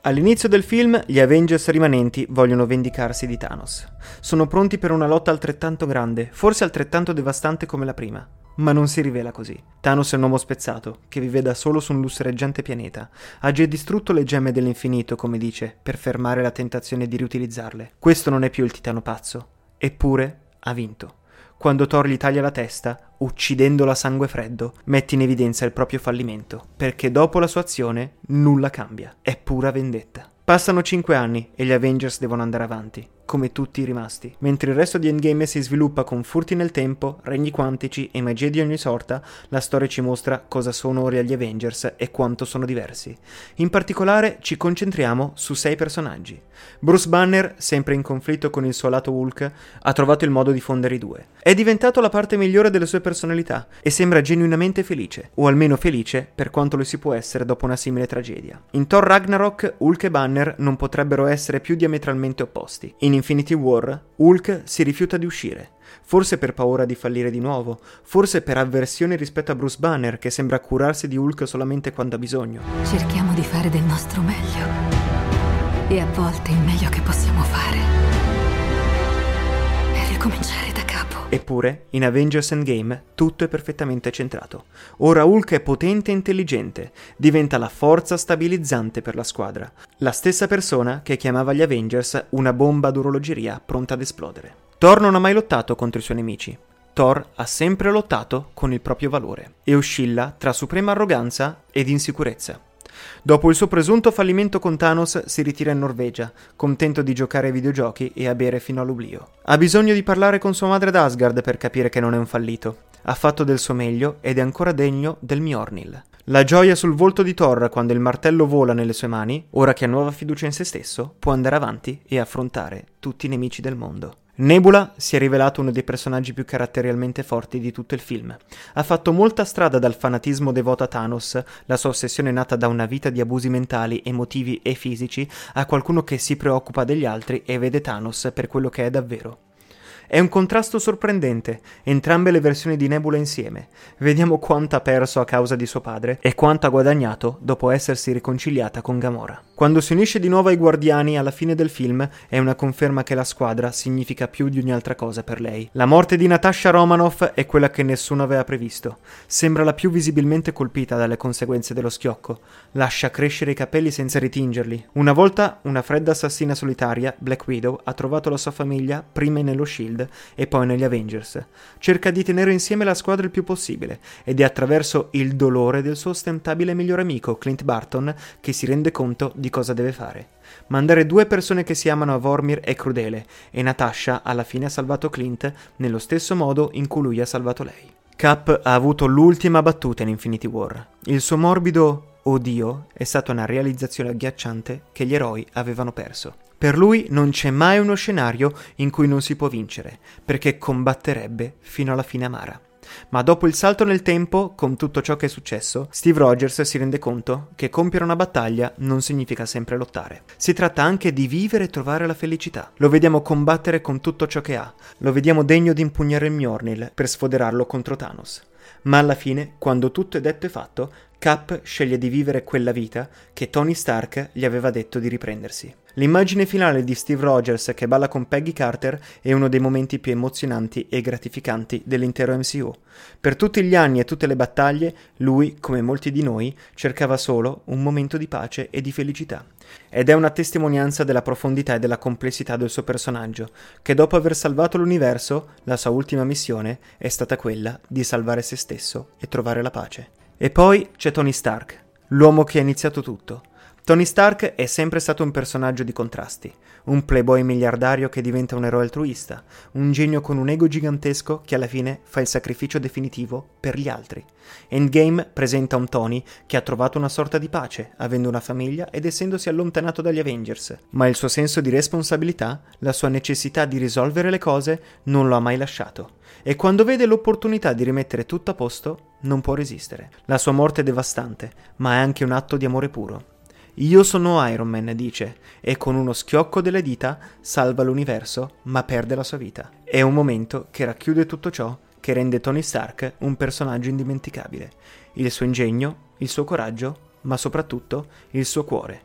All'inizio 0.00 0.48
del 0.48 0.62
film 0.62 0.98
gli 1.04 1.20
Avengers 1.20 1.68
rimanenti 1.68 2.24
vogliono 2.30 2.64
vendicarsi 2.64 3.26
di 3.26 3.36
Thanos. 3.36 3.86
Sono 4.20 4.46
pronti 4.46 4.78
per 4.78 4.92
una 4.92 5.06
lotta 5.06 5.30
altrettanto 5.30 5.84
grande, 5.84 6.30
forse 6.32 6.64
altrettanto 6.64 7.12
devastante 7.12 7.66
come 7.66 7.84
la 7.84 7.92
prima. 7.92 8.26
Ma 8.56 8.72
non 8.72 8.88
si 8.88 9.02
rivela 9.02 9.30
così. 9.30 9.62
Thanos 9.80 10.10
è 10.10 10.16
un 10.16 10.22
uomo 10.22 10.38
spezzato, 10.38 11.00
che 11.08 11.20
vive 11.20 11.42
da 11.42 11.52
solo 11.52 11.78
su 11.78 11.92
un 11.92 12.00
lussureggiante 12.00 12.62
pianeta. 12.62 13.10
Ha 13.40 13.52
già 13.52 13.66
distrutto 13.66 14.14
le 14.14 14.24
gemme 14.24 14.52
dell'infinito, 14.52 15.16
come 15.16 15.36
dice, 15.36 15.76
per 15.82 15.98
fermare 15.98 16.40
la 16.40 16.50
tentazione 16.50 17.06
di 17.06 17.18
riutilizzarle. 17.18 17.92
Questo 17.98 18.30
non 18.30 18.42
è 18.42 18.48
più 18.48 18.64
il 18.64 18.72
titano 18.72 19.02
pazzo. 19.02 19.48
Eppure 19.76 20.44
ha 20.60 20.72
vinto 20.72 21.24
quando 21.58 21.86
Thor 21.86 22.06
gli 22.06 22.16
taglia 22.16 22.42
la 22.42 22.50
testa, 22.50 23.14
uccidendolo 23.18 23.90
a 23.90 23.94
sangue 23.94 24.28
freddo, 24.28 24.74
mette 24.84 25.14
in 25.14 25.22
evidenza 25.22 25.64
il 25.64 25.72
proprio 25.72 25.98
fallimento, 25.98 26.64
perché 26.76 27.10
dopo 27.10 27.38
la 27.38 27.46
sua 27.46 27.62
azione 27.62 28.16
nulla 28.28 28.70
cambia, 28.70 29.16
è 29.22 29.36
pura 29.36 29.70
vendetta. 29.70 30.30
Passano 30.46 30.80
5 30.80 31.16
anni 31.16 31.50
e 31.56 31.64
gli 31.64 31.72
Avengers 31.72 32.20
devono 32.20 32.42
andare 32.42 32.62
avanti 32.62 33.08
come 33.26 33.52
tutti 33.52 33.82
i 33.82 33.84
rimasti. 33.84 34.34
Mentre 34.38 34.70
il 34.70 34.76
resto 34.76 34.96
di 34.96 35.08
Endgame 35.08 35.44
si 35.44 35.60
sviluppa 35.60 36.04
con 36.04 36.22
furti 36.22 36.54
nel 36.54 36.70
tempo, 36.70 37.18
regni 37.24 37.50
quantici 37.50 38.08
e 38.12 38.22
magie 38.22 38.48
di 38.48 38.60
ogni 38.60 38.78
sorta, 38.78 39.20
la 39.48 39.60
storia 39.60 39.88
ci 39.88 40.00
mostra 40.00 40.42
cosa 40.46 40.72
sono 40.72 41.02
ora 41.02 41.20
gli 41.20 41.32
Avengers 41.32 41.94
e 41.96 42.10
quanto 42.10 42.44
sono 42.44 42.64
diversi. 42.64 43.14
In 43.56 43.68
particolare 43.68 44.38
ci 44.40 44.56
concentriamo 44.56 45.32
su 45.34 45.54
sei 45.54 45.76
personaggi. 45.76 46.40
Bruce 46.78 47.08
Banner, 47.08 47.54
sempre 47.58 47.94
in 47.94 48.02
conflitto 48.02 48.48
con 48.48 48.64
il 48.64 48.72
suo 48.72 48.88
lato 48.88 49.12
Hulk, 49.12 49.52
ha 49.82 49.92
trovato 49.92 50.24
il 50.24 50.30
modo 50.30 50.52
di 50.52 50.60
fondere 50.60 50.94
i 50.94 50.98
due. 50.98 51.26
È 51.42 51.52
diventato 51.52 52.00
la 52.00 52.08
parte 52.08 52.36
migliore 52.36 52.70
delle 52.70 52.86
sue 52.86 53.00
personalità 53.00 53.66
e 53.82 53.90
sembra 53.90 54.20
genuinamente 54.20 54.84
felice, 54.84 55.30
o 55.34 55.48
almeno 55.48 55.76
felice 55.76 56.26
per 56.32 56.50
quanto 56.50 56.76
lo 56.76 56.84
si 56.84 56.98
può 56.98 57.12
essere 57.12 57.44
dopo 57.44 57.64
una 57.64 57.76
simile 57.76 58.06
tragedia. 58.06 58.60
In 58.72 58.86
Thor 58.86 59.04
Ragnarok, 59.04 59.74
Hulk 59.78 60.04
e 60.04 60.10
Banner 60.10 60.35
non 60.58 60.76
potrebbero 60.76 61.26
essere 61.26 61.60
più 61.60 61.76
diametralmente 61.76 62.42
opposti. 62.42 62.94
In 62.98 63.14
Infinity 63.14 63.54
War, 63.54 64.00
Hulk 64.16 64.62
si 64.64 64.82
rifiuta 64.82 65.16
di 65.16 65.26
uscire, 65.26 65.70
forse 66.02 66.38
per 66.38 66.54
paura 66.54 66.84
di 66.84 66.94
fallire 66.94 67.30
di 67.30 67.40
nuovo, 67.40 67.78
forse 68.02 68.42
per 68.42 68.58
avversione 68.58 69.16
rispetto 69.16 69.52
a 69.52 69.54
Bruce 69.54 69.76
Banner 69.78 70.18
che 70.18 70.30
sembra 70.30 70.60
curarsi 70.60 71.08
di 71.08 71.16
Hulk 71.16 71.46
solamente 71.46 71.92
quando 71.92 72.16
ha 72.16 72.18
bisogno. 72.18 72.60
Cerchiamo 72.84 73.32
di 73.34 73.42
fare 73.42 73.70
del 73.70 73.82
nostro 73.82 74.20
meglio 74.20 75.14
e 75.88 76.00
a 76.00 76.06
volte 76.06 76.50
il 76.50 76.58
meglio 76.58 76.88
che 76.88 77.00
possiamo 77.00 77.35
Eppure, 81.28 81.86
in 81.90 82.04
Avengers 82.04 82.52
Endgame 82.52 83.02
tutto 83.14 83.44
è 83.44 83.48
perfettamente 83.48 84.12
centrato. 84.12 84.66
Ora 84.98 85.24
Hulk 85.24 85.52
è 85.54 85.60
potente 85.60 86.10
e 86.10 86.14
intelligente, 86.14 86.92
diventa 87.16 87.58
la 87.58 87.68
forza 87.68 88.16
stabilizzante 88.16 89.02
per 89.02 89.16
la 89.16 89.24
squadra, 89.24 89.70
la 89.98 90.12
stessa 90.12 90.46
persona 90.46 91.00
che 91.02 91.16
chiamava 91.16 91.52
gli 91.52 91.62
Avengers 91.62 92.26
una 92.30 92.52
bomba 92.52 92.88
ad 92.88 92.96
orologeria 92.96 93.60
pronta 93.64 93.94
ad 93.94 94.02
esplodere. 94.02 94.54
Thor 94.78 95.00
non 95.00 95.14
ha 95.16 95.18
mai 95.18 95.34
lottato 95.34 95.74
contro 95.74 95.98
i 95.98 96.02
suoi 96.02 96.18
nemici. 96.18 96.56
Thor 96.92 97.30
ha 97.34 97.44
sempre 97.44 97.90
lottato 97.90 98.50
con 98.54 98.72
il 98.72 98.80
proprio 98.80 99.10
valore 99.10 99.54
e 99.64 99.74
oscilla 99.74 100.34
tra 100.36 100.52
suprema 100.52 100.92
arroganza 100.92 101.64
ed 101.70 101.88
insicurezza. 101.88 102.60
Dopo 103.22 103.50
il 103.50 103.56
suo 103.56 103.66
presunto 103.66 104.10
fallimento 104.10 104.58
con 104.58 104.76
Thanos 104.76 105.24
si 105.26 105.42
ritira 105.42 105.72
in 105.72 105.78
Norvegia, 105.78 106.32
contento 106.54 107.02
di 107.02 107.14
giocare 107.14 107.48
ai 107.48 107.52
videogiochi 107.52 108.12
e 108.14 108.28
a 108.28 108.34
bere 108.34 108.60
fino 108.60 108.80
all'oblio. 108.80 109.28
Ha 109.44 109.58
bisogno 109.58 109.94
di 109.94 110.02
parlare 110.02 110.38
con 110.38 110.54
sua 110.54 110.68
madre 110.68 110.88
ad 110.88 110.96
Asgard 110.96 111.42
per 111.42 111.56
capire 111.56 111.88
che 111.88 112.00
non 112.00 112.14
è 112.14 112.18
un 112.18 112.26
fallito. 112.26 112.84
Ha 113.02 113.14
fatto 113.14 113.44
del 113.44 113.58
suo 113.58 113.74
meglio 113.74 114.18
ed 114.20 114.38
è 114.38 114.40
ancora 114.40 114.72
degno 114.72 115.16
del 115.20 115.40
Mjornil. 115.40 116.02
La 116.24 116.42
gioia 116.42 116.74
sul 116.74 116.94
volto 116.94 117.22
di 117.22 117.34
Thor 117.34 117.68
quando 117.68 117.92
il 117.92 118.00
martello 118.00 118.46
vola 118.46 118.72
nelle 118.72 118.92
sue 118.92 119.06
mani, 119.06 119.46
ora 119.50 119.72
che 119.72 119.84
ha 119.84 119.88
nuova 119.88 120.10
fiducia 120.10 120.46
in 120.46 120.52
se 120.52 120.64
stesso, 120.64 121.14
può 121.16 121.32
andare 121.32 121.54
avanti 121.54 122.00
e 122.04 122.18
affrontare 122.18 122.86
tutti 122.98 123.26
i 123.26 123.28
nemici 123.28 123.60
del 123.60 123.76
mondo. 123.76 124.24
Nebula 124.38 124.92
si 124.98 125.16
è 125.16 125.18
rivelato 125.18 125.62
uno 125.62 125.70
dei 125.70 125.82
personaggi 125.82 126.34
più 126.34 126.44
caratterialmente 126.44 127.22
forti 127.22 127.58
di 127.58 127.72
tutto 127.72 127.94
il 127.94 128.00
film. 128.00 128.36
Ha 128.74 128.82
fatto 128.82 129.10
molta 129.10 129.46
strada 129.46 129.78
dal 129.78 129.94
fanatismo 129.94 130.52
devoto 130.52 130.84
a 130.84 130.88
Thanos, 130.88 131.42
la 131.64 131.76
sua 131.78 131.88
ossessione 131.88 132.30
nata 132.30 132.54
da 132.54 132.68
una 132.68 132.84
vita 132.84 133.08
di 133.08 133.22
abusi 133.22 133.48
mentali, 133.48 134.02
emotivi 134.04 134.60
e 134.62 134.74
fisici, 134.74 135.26
a 135.54 135.64
qualcuno 135.64 136.04
che 136.04 136.18
si 136.18 136.36
preoccupa 136.36 136.84
degli 136.84 137.06
altri 137.06 137.44
e 137.46 137.58
vede 137.58 137.80
Thanos 137.80 138.30
per 138.34 138.46
quello 138.46 138.68
che 138.68 138.84
è 138.84 138.90
davvero. 138.90 139.45
È 140.08 140.20
un 140.20 140.28
contrasto 140.28 140.78
sorprendente, 140.78 141.60
entrambe 141.82 142.30
le 142.30 142.38
versioni 142.38 142.76
di 142.76 142.86
Nebula 142.86 143.16
insieme. 143.16 143.68
Vediamo 143.98 144.38
quanto 144.38 144.76
ha 144.76 144.80
perso 144.80 145.18
a 145.18 145.24
causa 145.24 145.56
di 145.56 145.66
suo 145.66 145.80
padre 145.80 146.18
e 146.20 146.34
quanto 146.36 146.66
ha 146.66 146.70
guadagnato 146.70 147.38
dopo 147.40 147.70
essersi 147.70 148.12
riconciliata 148.12 148.82
con 148.82 149.00
Gamora. 149.00 149.42
Quando 149.56 149.80
si 149.80 149.94
unisce 149.94 150.20
di 150.20 150.28
nuovo 150.28 150.50
ai 150.50 150.56
Guardiani 150.56 151.18
alla 151.18 151.30
fine 151.30 151.54
del 151.54 151.70
film 151.70 152.08
è 152.28 152.38
una 152.38 152.54
conferma 152.54 153.02
che 153.02 153.14
la 153.14 153.24
squadra 153.24 153.72
significa 153.72 154.28
più 154.28 154.48
di 154.48 154.60
ogni 154.60 154.72
altra 154.72 154.94
cosa 154.94 155.24
per 155.24 155.40
lei. 155.40 155.68
La 155.72 155.86
morte 155.86 156.16
di 156.16 156.26
Natasha 156.26 156.70
Romanoff 156.70 157.24
è 157.32 157.46
quella 157.46 157.70
che 157.70 157.82
nessuno 157.82 158.22
aveva 158.22 158.44
previsto. 158.44 158.98
Sembra 159.26 159.64
la 159.64 159.74
più 159.74 159.90
visibilmente 159.90 160.52
colpita 160.52 160.96
dalle 160.96 161.16
conseguenze 161.16 161.74
dello 161.74 161.88
schiocco. 161.88 162.40
Lascia 162.72 163.10
crescere 163.10 163.52
i 163.52 163.54
capelli 163.54 163.90
senza 163.90 164.18
ritingerli. 164.18 164.88
Una 164.92 165.12
volta 165.12 165.58
una 165.62 165.82
fredda 165.82 166.12
assassina 166.12 166.54
solitaria, 166.54 167.14
Black 167.18 167.46
Widow, 167.48 167.80
ha 167.82 167.92
trovato 167.94 168.30
la 168.30 168.36
sua 168.36 168.50
famiglia 168.52 169.02
prima 169.10 169.40
nello 169.40 169.64
Shield 169.64 169.95
e 170.34 170.46
poi 170.46 170.66
negli 170.66 170.84
Avengers. 170.84 171.44
Cerca 171.78 172.10
di 172.10 172.22
tenere 172.24 172.52
insieme 172.52 172.84
la 172.84 172.94
squadra 172.94 173.24
il 173.24 173.30
più 173.30 173.44
possibile 173.44 174.00
ed 174.24 174.40
è 174.40 174.44
attraverso 174.44 175.08
il 175.12 175.36
dolore 175.36 175.82
del 175.82 175.96
suo 175.96 176.10
ostentabile 176.10 176.74
migliore 176.74 177.02
amico, 177.02 177.36
Clint 177.36 177.62
Barton, 177.62 178.14
che 178.40 178.52
si 178.52 178.66
rende 178.66 178.90
conto 178.90 179.32
di 179.34 179.50
cosa 179.50 179.72
deve 179.72 179.92
fare. 179.92 180.28
Mandare 180.68 181.06
due 181.06 181.26
persone 181.26 181.62
che 181.62 181.74
si 181.74 181.88
amano 181.88 182.14
a 182.14 182.18
Vormir 182.18 182.60
è 182.60 182.74
crudele 182.74 183.26
e 183.50 183.62
Natasha 183.62 184.22
alla 184.22 184.44
fine 184.44 184.66
ha 184.66 184.70
salvato 184.70 185.10
Clint 185.10 185.52
nello 185.76 185.98
stesso 185.98 186.34
modo 186.34 186.70
in 186.72 186.88
cui 186.88 187.02
lui 187.02 187.20
ha 187.20 187.26
salvato 187.26 187.62
lei. 187.62 187.94
Cap 188.16 188.60
ha 188.62 188.72
avuto 188.72 189.06
l'ultima 189.06 189.60
battuta 189.62 190.02
in 190.02 190.08
Infinity 190.08 190.46
War. 190.46 190.86
Il 191.04 191.20
suo 191.20 191.36
morbido 191.36 192.15
Oh 192.28 192.38
Dio 192.38 192.88
è 192.92 193.04
stata 193.04 193.30
una 193.30 193.46
realizzazione 193.46 194.10
agghiacciante 194.10 194.86
che 194.90 195.04
gli 195.04 195.14
eroi 195.14 195.46
avevano 195.52 195.92
perso. 195.92 196.34
Per 196.58 196.76
lui 196.76 197.06
non 197.10 197.30
c'è 197.30 197.50
mai 197.50 197.78
uno 197.78 197.94
scenario 197.94 198.52
in 198.76 198.90
cui 198.90 199.06
non 199.06 199.22
si 199.22 199.36
può 199.36 199.46
vincere, 199.46 200.00
perché 200.24 200.58
combatterebbe 200.58 201.54
fino 201.60 201.92
alla 201.92 202.02
fine 202.02 202.24
amara. 202.24 202.60
Ma 203.10 203.22
dopo 203.22 203.46
il 203.46 203.54
salto 203.54 203.84
nel 203.84 204.02
tempo, 204.02 204.52
con 204.54 204.76
tutto 204.76 205.00
ciò 205.00 205.16
che 205.16 205.26
è 205.26 205.28
successo, 205.28 205.88
Steve 205.90 206.18
Rogers 206.18 206.62
si 206.62 206.78
rende 206.78 206.98
conto 206.98 207.48
che 207.54 207.70
compiere 207.70 208.04
una 208.04 208.16
battaglia 208.16 208.72
non 208.78 209.02
significa 209.02 209.46
sempre 209.46 209.76
lottare. 209.76 210.22
Si 210.36 210.52
tratta 210.52 210.82
anche 210.82 211.12
di 211.12 211.26
vivere 211.26 211.64
e 211.64 211.70
trovare 211.70 212.06
la 212.06 212.14
felicità. 212.14 212.70
Lo 212.76 212.88
vediamo 212.88 213.22
combattere 213.22 213.80
con 213.80 214.00
tutto 214.00 214.26
ciò 214.26 214.40
che 214.40 214.56
ha, 214.56 214.72
lo 214.98 215.12
vediamo 215.12 215.42
degno 215.44 215.72
di 215.72 215.82
impugnare 215.82 216.26
il 216.26 216.32
Mjornil 216.32 216.90
per 216.94 217.08
sfoderarlo 217.08 217.66
contro 217.66 217.96
Thanos. 217.96 218.42
Ma 218.82 218.98
alla 218.98 219.14
fine, 219.14 219.54
quando 219.58 219.90
tutto 219.90 220.16
è 220.16 220.20
detto 220.20 220.46
e 220.46 220.48
fatto, 220.48 220.92
Cap 221.18 221.60
sceglie 221.62 221.98
di 221.98 222.08
vivere 222.08 222.44
quella 222.44 222.72
vita 222.72 223.08
che 223.32 223.50
Tony 223.50 223.74
Stark 223.74 224.30
gli 224.32 224.44
aveva 224.44 224.70
detto 224.70 224.98
di 224.98 225.08
riprendersi. 225.08 225.74
L'immagine 225.98 226.44
finale 226.44 226.84
di 226.84 226.94
Steve 226.94 227.22
Rogers 227.22 227.72
che 227.74 227.88
balla 227.88 228.06
con 228.06 228.28
Peggy 228.28 228.52
Carter 228.52 229.00
è 229.22 229.32
uno 229.32 229.48
dei 229.48 229.60
momenti 229.60 229.98
più 229.98 230.12
emozionanti 230.12 230.86
e 230.90 231.00
gratificanti 231.00 231.80
dell'intero 231.86 232.36
MCU. 232.36 232.70
Per 233.18 233.34
tutti 233.34 233.62
gli 233.62 233.74
anni 233.74 234.00
e 234.00 234.04
tutte 234.04 234.26
le 234.26 234.36
battaglie, 234.36 234.94
lui, 235.18 235.56
come 235.58 235.80
molti 235.80 236.12
di 236.12 236.22
noi, 236.22 236.54
cercava 236.74 237.16
solo 237.16 237.62
un 237.66 237.82
momento 237.82 238.18
di 238.18 238.28
pace 238.28 238.68
e 238.68 238.82
di 238.82 238.92
felicità. 238.92 239.42
Ed 239.88 240.10
è 240.10 240.12
una 240.12 240.28
testimonianza 240.28 241.02
della 241.02 241.22
profondità 241.22 241.76
e 241.76 241.78
della 241.78 241.96
complessità 241.96 242.58
del 242.58 242.68
suo 242.68 242.82
personaggio, 242.82 243.48
che 243.80 243.94
dopo 243.94 244.16
aver 244.16 244.36
salvato 244.36 244.76
l'universo, 244.76 245.52
la 245.64 245.78
sua 245.78 245.92
ultima 245.92 246.24
missione 246.24 246.78
è 246.98 247.08
stata 247.08 247.38
quella 247.38 247.80
di 247.88 248.04
salvare 248.04 248.42
se 248.42 248.56
stesso 248.56 249.12
e 249.18 249.28
trovare 249.28 249.62
la 249.62 249.70
pace. 249.70 250.10
E 250.36 250.50
poi 250.50 250.90
c'è 250.94 251.10
Tony 251.10 251.32
Stark, 251.32 251.84
l'uomo 252.08 252.44
che 252.44 252.58
ha 252.58 252.62
iniziato 252.62 253.00
tutto. 253.00 253.54
Tony 253.86 254.04
Stark 254.04 254.56
è 254.56 254.66
sempre 254.66 254.98
stato 254.98 255.22
un 255.22 255.30
personaggio 255.30 255.84
di 255.84 255.92
contrasti, 255.92 256.52
un 256.86 257.04
playboy 257.04 257.44
miliardario 257.44 258.08
che 258.08 258.20
diventa 258.20 258.56
un 258.56 258.64
eroe 258.64 258.82
altruista, 258.82 259.44
un 259.74 259.92
genio 259.92 260.20
con 260.20 260.38
un 260.38 260.48
ego 260.48 260.66
gigantesco 260.66 261.42
che 261.44 261.54
alla 261.54 261.68
fine 261.68 262.00
fa 262.02 262.20
il 262.20 262.26
sacrificio 262.26 262.80
definitivo 262.80 263.48
per 263.60 263.78
gli 263.78 263.88
altri. 263.88 264.24
Endgame 264.66 265.30
presenta 265.32 265.76
un 265.76 265.86
Tony 265.88 266.20
che 266.46 266.56
ha 266.56 266.62
trovato 266.62 266.98
una 266.98 267.08
sorta 267.08 267.38
di 267.38 267.48
pace, 267.48 267.92
avendo 267.98 268.28
una 268.28 268.40
famiglia 268.40 268.90
ed 268.90 269.04
essendosi 269.04 269.48
allontanato 269.48 270.02
dagli 270.02 270.18
Avengers, 270.18 270.76
ma 270.90 271.06
il 271.06 271.14
suo 271.14 271.28
senso 271.28 271.60
di 271.60 271.70
responsabilità, 271.70 272.62
la 272.80 272.92
sua 272.92 273.06
necessità 273.06 273.66
di 273.66 273.78
risolvere 273.78 274.30
le 274.30 274.38
cose 274.38 274.82
non 275.04 275.28
lo 275.28 275.36
ha 275.36 275.40
mai 275.40 275.56
lasciato 275.56 276.16
e 276.42 276.56
quando 276.56 276.82
vede 276.82 277.06
l'opportunità 277.06 277.72
di 277.72 277.84
rimettere 277.84 278.26
tutto 278.26 278.50
a 278.50 278.54
posto, 278.54 279.12
non 279.20 279.40
può 279.40 279.54
resistere. 279.54 280.10
La 280.24 280.38
sua 280.38 280.50
morte 280.50 280.80
è 280.80 280.84
devastante, 280.84 281.52
ma 281.76 281.92
è 281.92 281.98
anche 281.98 282.24
un 282.24 282.32
atto 282.32 282.56
di 282.56 282.64
amore 282.64 282.88
puro. 282.88 283.34
Io 283.80 284.02
sono 284.04 284.46
Iron 284.48 284.68
Man, 284.68 284.90
dice, 284.94 285.36
e 285.60 285.76
con 285.76 285.96
uno 285.96 286.14
schiocco 286.14 286.62
delle 286.62 286.80
dita 286.80 287.18
salva 287.40 287.82
l'universo, 287.82 288.54
ma 288.62 288.82
perde 288.84 289.14
la 289.14 289.22
sua 289.22 289.36
vita. 289.36 289.70
È 289.84 290.00
un 290.00 290.14
momento 290.14 290.68
che 290.70 290.86
racchiude 290.86 291.26
tutto 291.26 291.50
ciò 291.50 291.76
che 292.00 292.14
rende 292.14 292.40
Tony 292.40 292.62
Stark 292.62 293.16
un 293.18 293.36
personaggio 293.36 293.90
indimenticabile. 293.90 294.70
Il 295.14 295.30
suo 295.30 295.44
ingegno, 295.44 296.14
il 296.18 296.28
suo 296.28 296.44
coraggio, 296.44 296.98
ma 297.22 297.36
soprattutto 297.36 298.06
il 298.30 298.46
suo 298.46 298.64
cuore. 298.64 299.02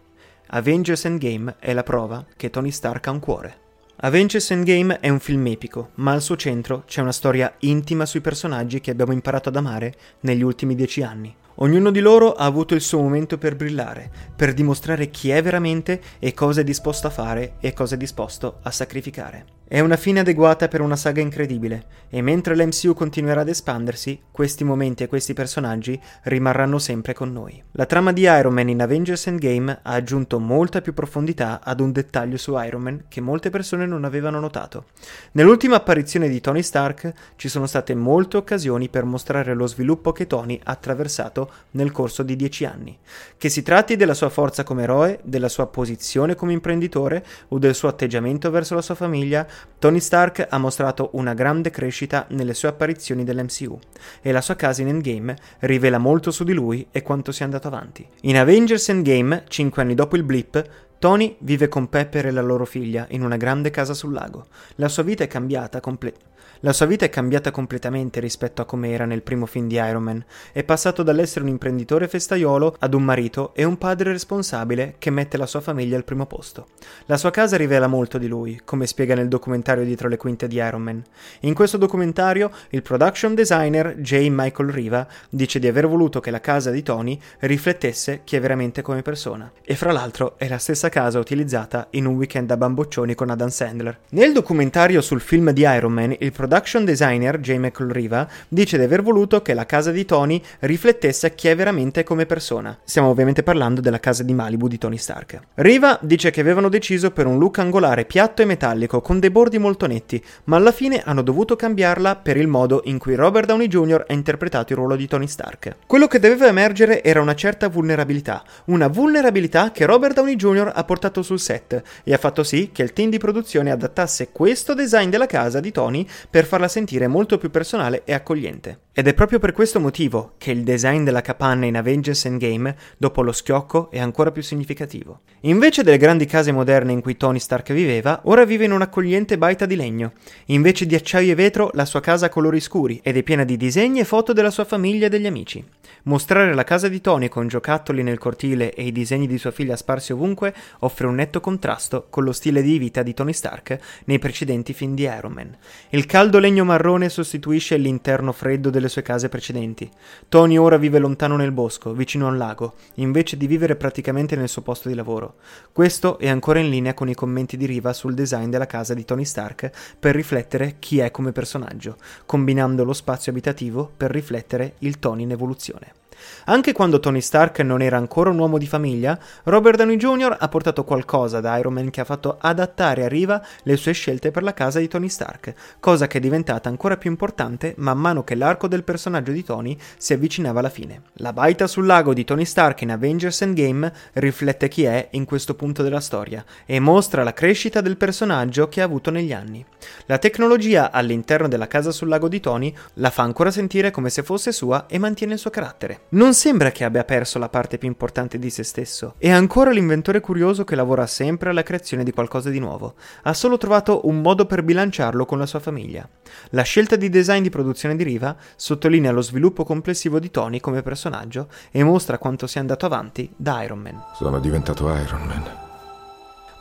Avengers 0.48 1.04
Endgame 1.04 1.56
è 1.60 1.74
la 1.74 1.84
prova 1.84 2.26
che 2.38 2.50
Tony 2.50 2.72
Stark 2.72 3.08
ha 3.08 3.12
un 3.12 3.20
cuore. 3.20 3.58
Avengers 3.98 4.52
Endgame 4.52 5.02
è 5.02 5.10
un 5.10 5.20
film 5.20 5.48
epico, 5.48 5.90
ma 5.96 6.14
al 6.14 6.22
suo 6.22 6.38
centro 6.38 6.84
c'è 6.88 7.02
una 7.02 7.12
storia 7.12 7.54
intima 7.60 8.06
sui 8.06 8.22
personaggi 8.22 8.80
che 8.80 8.92
abbiamo 8.92 9.12
imparato 9.12 9.50
ad 9.50 9.58
amare 9.58 9.96
negli 10.22 10.44
ultimi 10.44 10.76
dieci 10.76 11.04
anni. 11.04 11.36
Ognuno 11.62 11.92
di 11.92 12.00
loro 12.00 12.34
ha 12.34 12.46
avuto 12.46 12.74
il 12.74 12.82
suo 12.82 13.02
momento 13.02 13.38
per 13.38 13.56
brillare, 13.56 14.10
per 14.36 14.56
dimostrare 14.56 15.12
chi 15.12 15.30
è 15.30 15.44
veramente 15.44 16.02
e 16.18 16.34
cosa 16.34 16.62
è 16.62 16.64
disposto 16.64 17.06
a 17.06 17.12
fare 17.12 17.58
e 17.60 17.72
cosa 17.74 17.94
è 17.94 17.98
disposto 18.00 18.58
a 18.64 18.72
sacrificare. 18.72 19.61
È 19.72 19.80
una 19.80 19.96
fine 19.96 20.20
adeguata 20.20 20.68
per 20.68 20.82
una 20.82 20.98
saga 20.98 21.22
incredibile, 21.22 21.86
e 22.10 22.22
mentre 22.22 22.58
l'MCU 22.58 22.94
continuerà 22.94 23.40
ad 23.40 23.48
espandersi, 23.48 24.20
questi 24.30 24.66
momenti 24.66 25.04
e 25.04 25.08
questi 25.08 25.32
personaggi 25.32 25.98
rimarranno 26.24 26.78
sempre 26.78 27.14
con 27.14 27.32
noi. 27.32 27.64
La 27.72 27.86
trama 27.86 28.12
di 28.12 28.24
Iron 28.24 28.54
Man 28.54 28.68
in 28.68 28.82
Avengers 28.82 29.28
Endgame 29.28 29.80
ha 29.82 29.94
aggiunto 29.94 30.40
molta 30.42 30.82
più 30.82 30.94
profondità 30.94 31.62
ad 31.64 31.80
un 31.80 31.94
dettaglio 31.94 32.36
su 32.36 32.58
Iron 32.58 32.82
Man 32.82 33.04
che 33.08 33.22
molte 33.22 33.50
persone 33.50 33.86
non 33.86 34.04
avevano 34.04 34.42
notato. 34.42 34.88
Nell'ultima 35.32 35.78
apparizione 35.78 36.28
di 36.28 36.42
Tony 36.42 36.64
Stark 36.64 37.14
ci 37.38 37.48
sono 37.48 37.66
state 37.66 37.96
molte 37.96 38.36
occasioni 38.36 38.90
per 38.90 39.06
mostrare 39.06 39.54
lo 39.54 39.68
sviluppo 39.68 40.12
che 40.12 40.28
Tony 40.28 40.60
ha 40.62 40.72
attraversato 40.72 41.50
nel 41.72 41.94
corso 41.94 42.24
di 42.24 42.36
dieci 42.36 42.66
anni. 42.66 43.00
Che 43.38 43.48
si 43.48 43.62
tratti 43.62 43.96
della 43.96 44.16
sua 44.16 44.28
forza 44.28 44.66
come 44.66 44.84
eroe, 44.84 45.22
della 45.24 45.48
sua 45.48 45.68
posizione 45.68 46.36
come 46.36 46.52
imprenditore 46.52 47.26
o 47.48 47.58
del 47.58 47.74
suo 47.74 47.88
atteggiamento 47.88 48.52
verso 48.52 48.76
la 48.76 48.82
sua 48.82 48.96
famiglia, 48.96 49.48
Tony 49.80 50.00
Stark 50.00 50.48
ha 50.50 50.58
mostrato 50.58 51.10
una 51.14 51.34
grande 51.34 51.70
crescita 51.70 52.26
nelle 52.30 52.54
sue 52.54 52.70
apparizioni 52.70 53.24
dell'MCU 53.24 53.80
e 54.22 54.32
la 54.32 54.42
sua 54.42 54.56
casa 54.56 54.82
in 54.82 54.90
Endgame 54.90 55.36
rivela 55.60 55.98
molto 55.98 56.32
su 56.32 56.44
di 56.44 56.54
lui 56.54 56.88
e 56.92 57.02
quanto 57.02 57.32
sia 57.32 57.46
andato 57.46 57.68
avanti. 57.68 58.08
In 58.22 58.38
Avengers 58.38 58.90
Endgame, 58.90 59.46
cinque 59.48 59.82
anni 59.82 59.96
dopo 59.96 60.16
il 60.16 60.24
blip, 60.24 60.64
Tony 61.00 61.36
vive 61.40 61.68
con 61.68 61.90
Pepper 61.90 62.28
e 62.28 62.32
la 62.32 62.42
loro 62.42 62.66
figlia 62.66 63.08
in 63.10 63.24
una 63.24 63.38
grande 63.38 63.72
casa 63.72 63.96
sul 63.96 64.14
lago. 64.14 64.46
La 64.76 64.88
sua 64.88 65.02
vita 65.02 65.24
è 65.24 65.28
cambiata 65.28 65.80
completamente. 65.80 66.31
La 66.62 66.74
sua 66.74 66.86
vita 66.86 67.06
è 67.06 67.10
cambiata 67.10 67.52
completamente 67.52 68.20
rispetto 68.20 68.62
a 68.62 68.66
come 68.66 68.92
era 68.92 69.06
nel 69.06 69.24
primo 69.24 69.46
film 69.46 69.68
di 69.68 69.76
Iron 69.76 70.04
Man. 70.04 70.24
È 70.52 70.64
passato 70.64 71.04
dall'essere 71.04 71.44
un 71.44 71.50
imprenditore 71.50 72.08
festaiolo 72.08 72.76
ad 72.80 72.94
un 72.94 73.04
marito 73.04 73.52
e 73.56 73.64
un 73.64 73.78
padre 73.78 74.12
responsabile 74.12 74.96
che 75.00 75.10
mette 75.10 75.38
la 75.38 75.46
sua 75.46 75.62
famiglia 75.62 75.98
al 75.98 76.04
primo 76.04 76.26
posto. 76.26 76.68
La 77.06 77.18
sua 77.18 77.32
casa 77.32 77.58
rivela 77.58 77.88
molto 77.88 78.18
di 78.18 78.28
lui, 78.28 78.62
come 78.64 78.86
spiega 78.86 79.16
nel 79.16 79.28
documentario 79.28 79.84
dietro 79.84 80.08
le 80.08 80.18
quinte 80.18 80.48
di 80.48 80.56
Iron 80.58 80.82
Man. 80.82 81.04
In 81.42 81.54
questo 81.54 81.78
documentario, 81.78 82.52
il 82.70 82.82
production 82.82 83.34
designer 83.34 83.96
J. 83.98 84.28
Michael 84.30 84.70
Riva 84.70 85.08
dice 85.30 85.60
di 85.60 85.68
aver 85.68 85.88
voluto 85.88 86.20
che 86.20 86.32
la 86.32 86.42
casa 86.42 86.70
di 86.72 86.84
Tony 86.84 87.20
riflettesse 87.40 88.22
chi 88.24 88.36
è 88.36 88.40
veramente 88.40 88.82
come 88.82 89.02
persona. 89.02 89.52
E 89.64 89.76
fra 89.76 89.92
l'altro 89.92 90.38
è 90.38 90.48
la 90.48 90.58
stessa 90.58 90.90
casa 90.90 91.20
utilizzata 91.20 91.88
in 91.92 92.06
un 92.06 92.16
weekend 92.16 92.52
a 92.52 92.58
bamboccioni 92.58 93.16
con 93.16 93.30
Adam 93.30 93.50
Sandler. 93.50 94.00
Nel 94.10 94.34
documentario 94.34 95.02
sul 95.02 95.22
film 95.22 95.52
di 95.52 95.62
Iron 95.62 95.94
Man, 95.94 96.16
il 96.20 96.31
Il 96.32 96.38
production 96.38 96.86
designer, 96.86 97.42
J. 97.42 97.58
McIlriva, 97.58 98.26
dice 98.48 98.78
di 98.78 98.86
aver 98.86 99.02
voluto 99.02 99.42
che 99.42 99.54
la 99.54 99.66
casa 99.66 99.92
di 99.92 100.06
Tony 100.06 100.42
riflettesse 100.60 101.36
chi 101.36 101.50
è 101.50 101.56
veramente 101.58 102.06
come 102.06 102.26
persona. 102.26 102.80
Stiamo 102.86 103.10
ovviamente 103.10 103.44
parlando 103.44 103.82
della 103.82 104.00
casa 104.00 104.24
di 104.24 104.34
Malibu 104.34 104.70
di 104.70 104.78
Tony 104.78 104.98
Stark. 104.98 105.42
Riva 105.56 106.00
dice 106.02 106.32
che 106.32 106.40
avevano 106.40 106.70
deciso 106.70 107.12
per 107.12 107.26
un 107.26 107.38
look 107.38 107.60
angolare 107.60 108.06
piatto 108.06 108.42
e 108.42 108.46
metallico 108.46 109.02
con 109.02 109.20
dei 109.20 109.30
bordi 109.30 109.60
molto 109.60 109.88
netti, 109.88 110.24
ma 110.46 110.56
alla 110.56 110.72
fine 110.72 111.02
hanno 111.04 111.22
dovuto 111.22 111.58
cambiarla 111.58 112.16
per 112.16 112.38
il 112.38 112.48
modo 112.48 112.80
in 112.86 112.98
cui 112.98 113.16
Robert 113.16 113.48
Downey 113.48 113.68
Jr. 113.68 114.06
ha 114.08 114.14
interpretato 114.14 114.72
il 114.72 114.80
ruolo 114.80 114.96
di 114.96 115.08
Tony 115.08 115.28
Stark. 115.28 115.76
Quello 115.86 116.08
che 116.08 116.20
doveva 116.20 116.48
emergere 116.48 117.04
era 117.04 117.20
una 117.20 117.36
certa 117.36 117.68
vulnerabilità, 117.68 118.42
una 118.68 118.88
vulnerabilità 118.88 119.72
che 119.72 119.86
Robert 119.86 120.16
Downey 120.16 120.38
Jr. 120.38 120.72
ha 120.74 120.84
portato 120.86 121.24
sul 121.24 121.42
set 121.42 121.82
e 122.06 122.14
ha 122.14 122.18
fatto 122.18 122.44
sì 122.44 122.70
che 122.72 122.84
il 122.84 122.94
team 122.94 123.10
di 123.10 123.18
produzione 123.18 123.70
adattasse 123.70 124.30
questo 124.32 124.74
design 124.74 125.10
della 125.10 125.26
casa 125.26 125.60
di 125.60 125.74
Tony 125.74 126.08
per 126.30 126.46
farla 126.46 126.68
sentire 126.68 127.08
molto 127.08 127.38
più 127.38 127.50
personale 127.50 128.04
e 128.06 128.14
accogliente. 128.14 128.80
Ed 128.94 129.08
è 129.08 129.14
proprio 129.14 129.40
per 129.40 129.54
questo 129.54 129.80
motivo 129.80 130.34
che 130.38 130.52
il 130.52 130.64
design 130.64 131.06
della 131.06 131.22
capanna 131.22 131.66
in 131.66 131.78
Avengers 131.78 132.26
Endgame, 132.26 132.76
dopo 132.98 133.22
lo 133.22 133.32
schiocco, 133.32 133.90
è 133.90 134.00
ancora 134.00 134.32
più 134.32 134.42
significativo. 134.42 135.22
Invece 135.44 135.82
delle 135.82 135.96
grandi 135.96 136.26
case 136.26 136.52
moderne 136.52 136.92
in 136.92 137.00
cui 137.00 137.16
Tony 137.16 137.40
Stark 137.40 137.72
viveva, 137.72 138.20
ora 138.26 138.44
vive 138.44 138.66
in 138.66 138.74
un'accogliente 138.74 139.38
baita 139.38 139.66
di 139.66 139.78
legno. 139.78 140.12
Invece 140.48 140.86
di 140.86 140.96
acciaio 140.96 141.32
e 141.32 141.36
vetro, 141.36 141.70
la 141.74 141.86
sua 141.86 142.02
casa 142.02 142.26
ha 142.26 142.30
colori 142.30 142.60
scuri 142.60 143.00
ed 143.02 143.16
è 143.16 143.24
piena 143.24 143.46
di 143.46 143.56
disegni 143.56 144.02
e 144.02 144.04
foto 144.04 144.34
della 144.34 144.52
sua 144.52 144.66
famiglia 144.66 145.06
e 145.06 145.10
degli 145.10 145.26
amici. 145.26 145.64
Mostrare 146.04 146.54
la 146.54 146.64
casa 146.66 146.90
di 146.90 147.00
Tony 147.00 147.30
con 147.30 147.48
giocattoli 147.48 148.04
nel 148.04 148.18
cortile 148.18 148.74
e 148.74 148.84
i 148.84 148.92
disegni 148.92 149.28
di 149.28 149.38
sua 149.38 149.52
figlia 149.52 149.78
sparsi 149.78 150.12
ovunque 150.12 150.54
offre 150.80 151.08
un 151.08 151.16
netto 151.16 151.40
contrasto 151.40 152.08
con 152.10 152.24
lo 152.26 152.34
stile 152.34 152.62
di 152.62 152.78
vita 152.78 153.04
di 153.04 153.14
Tony 153.14 153.34
Stark 153.34 153.78
nei 154.06 154.20
precedenti 154.20 154.74
film 154.74 154.96
di 154.96 155.04
Iron 155.04 155.32
Man. 155.32 155.56
Il 155.92 156.06
caldo 156.06 156.40
legno 156.40 156.66
marrone 156.66 157.08
sostituisce 157.08 157.78
l'interno 157.78 158.32
freddo 158.32 158.70
del 158.70 158.81
delle 158.82 158.90
sue 158.90 159.04
case 159.04 159.30
precedenti. 159.30 159.90
Tony 160.28 160.58
ora 160.58 160.78
vive 160.78 160.98
lontano 160.98 161.38
nel 161.38 161.52
bosco, 161.52 161.94
vicino 161.94 162.26
a 162.26 162.32
un 162.32 162.38
lago, 162.38 162.74
invece 162.96 163.38
di 163.38 163.48
vivere 163.48 163.76
praticamente 163.76 164.36
nel 164.36 164.50
suo 164.50 164.64
posto 164.64 164.90
di 164.90 164.96
lavoro. 164.96 165.36
Questo 165.72 166.18
è 166.18 166.28
ancora 166.28 166.60
in 166.60 166.70
linea 166.70 166.94
con 166.94 167.08
i 167.08 167.16
commenti 167.16 167.56
di 167.56 167.68
Riva 167.68 167.94
sul 167.94 168.16
design 168.16 168.50
della 168.50 168.66
casa 168.66 168.94
di 168.94 169.06
Tony 169.06 169.24
Stark 169.24 169.70
per 170.00 170.16
riflettere 170.16 170.76
chi 170.80 171.00
è 171.00 171.12
come 171.12 171.32
personaggio, 171.32 171.98
combinando 172.26 172.84
lo 172.84 172.94
spazio 172.94 173.32
abitativo 173.32 173.90
per 173.96 174.12
riflettere 174.12 174.74
il 174.80 175.00
Tony 175.00 175.24
in 175.24 175.32
evoluzione. 175.32 176.01
Anche 176.46 176.74
quando 176.74 177.00
Tony 177.00 177.22
Stark 177.22 177.60
non 177.60 177.82
era 177.82 177.98
ancora 177.98 178.30
un 178.30 178.40
uomo 178.40 178.58
di 178.58 178.68
famiglia, 178.68 179.18
Robert 179.44 179.78
Downey 179.78 179.98
Jr. 179.98 180.36
ha 180.40 180.48
portato 180.48 180.84
qualcosa 180.84 181.40
da 181.40 181.58
Iron 181.58 181.74
Man 181.74 181.90
che 181.90 182.02
ha 182.02 182.06
fatto 182.06 182.38
adattare 182.40 183.06
a 183.06 183.08
Riva 183.08 183.42
le 183.64 183.78
sue 183.78 183.94
scelte 183.94 184.32
per 184.32 184.44
la 184.44 184.54
casa 184.54 184.80
di 184.80 184.88
Tony 184.88 185.10
Stark, 185.10 185.54
cosa 185.80 186.08
che 186.08 186.18
è 186.18 186.22
diventata 186.22 186.70
ancora 186.70 186.98
più 186.98 187.10
importante 187.10 187.74
man 187.78 187.98
mano 187.98 188.24
che 188.24 188.36
l'arco 188.36 188.68
del 188.68 188.84
personaggio 188.84 189.32
di 189.32 189.44
Tony 189.44 189.78
si 189.98 190.14
avvicinava 190.14 190.60
alla 190.60 190.70
fine. 190.70 191.04
La 191.16 191.34
baita 191.34 191.68
sul 191.68 191.86
lago 191.86 192.14
di 192.14 192.26
Tony 192.26 192.46
Stark 192.46 192.82
in 192.82 192.92
Avengers 192.92 193.42
Endgame 193.42 193.92
riflette 194.14 194.68
chi 194.68 194.84
è 194.84 195.10
in 195.12 195.26
questo 195.26 195.56
punto 195.56 195.84
della 195.84 196.00
storia 196.00 196.44
e 196.66 196.80
mostra 196.80 197.24
la 197.24 197.34
crescita 197.34 197.82
del 197.82 197.98
personaggio 197.98 198.68
che 198.68 198.82
ha 198.82 198.86
avuto 198.86 199.12
negli 199.12 199.34
anni. 199.34 199.64
La 200.06 200.18
tecnologia 200.18 200.92
all'interno 200.92 201.48
della 201.48 201.68
casa 201.68 201.92
sul 201.92 202.08
lago 202.08 202.28
di 202.28 202.40
Tony 202.40 202.76
la 202.96 203.10
fa 203.10 203.24
ancora 203.24 203.52
sentire 203.52 203.92
come 203.92 204.10
se 204.10 204.24
fosse 204.24 204.52
sua 204.52 204.86
e 204.88 204.98
mantiene 204.98 205.34
il 205.34 205.40
suo 205.40 205.50
carattere. 205.50 206.01
Non 206.10 206.34
sembra 206.34 206.72
che 206.72 206.84
abbia 206.84 207.06
perso 207.06 207.40
la 207.40 207.48
parte 207.48 207.78
più 207.78 207.88
importante 207.88 208.38
di 208.38 208.50
se 208.50 208.64
stesso. 208.64 209.16
È 209.18 209.30
ancora 209.30 209.72
l'inventore 209.72 210.20
curioso 210.20 210.64
che 210.64 210.76
lavora 210.76 211.08
sempre 211.08 211.50
alla 211.50 211.64
creazione 211.64 212.04
di 212.04 212.12
qualcosa 212.12 212.50
di 212.50 212.60
nuovo. 212.60 212.96
Ha 213.24 213.34
solo 213.34 213.58
trovato 213.58 214.08
un 214.08 214.22
modo 214.22 214.46
per 214.46 214.64
bilanciarlo 214.64 215.26
con 215.26 215.38
la 215.38 215.46
sua 215.46 215.60
famiglia. 215.60 216.08
La 216.50 216.64
scelta 216.64 216.98
di 216.98 217.10
design 217.10 217.42
di 217.42 217.50
produzione 217.50 217.96
di 217.96 218.04
Riva 218.04 218.36
sottolinea 218.56 219.12
lo 219.12 219.22
sviluppo 219.22 219.64
complessivo 219.64 220.20
di 220.20 220.32
Tony 220.32 220.60
come 220.60 220.82
personaggio 220.82 221.48
e 221.72 221.84
mostra 221.84 222.18
quanto 222.18 222.46
sia 222.46 222.60
andato 222.60 222.86
avanti 222.86 223.32
da 223.36 223.64
Iron 223.64 223.80
Man. 223.80 224.04
Sono 224.16 224.40
diventato 224.40 224.94
Iron 224.94 225.22
Man. 225.24 225.61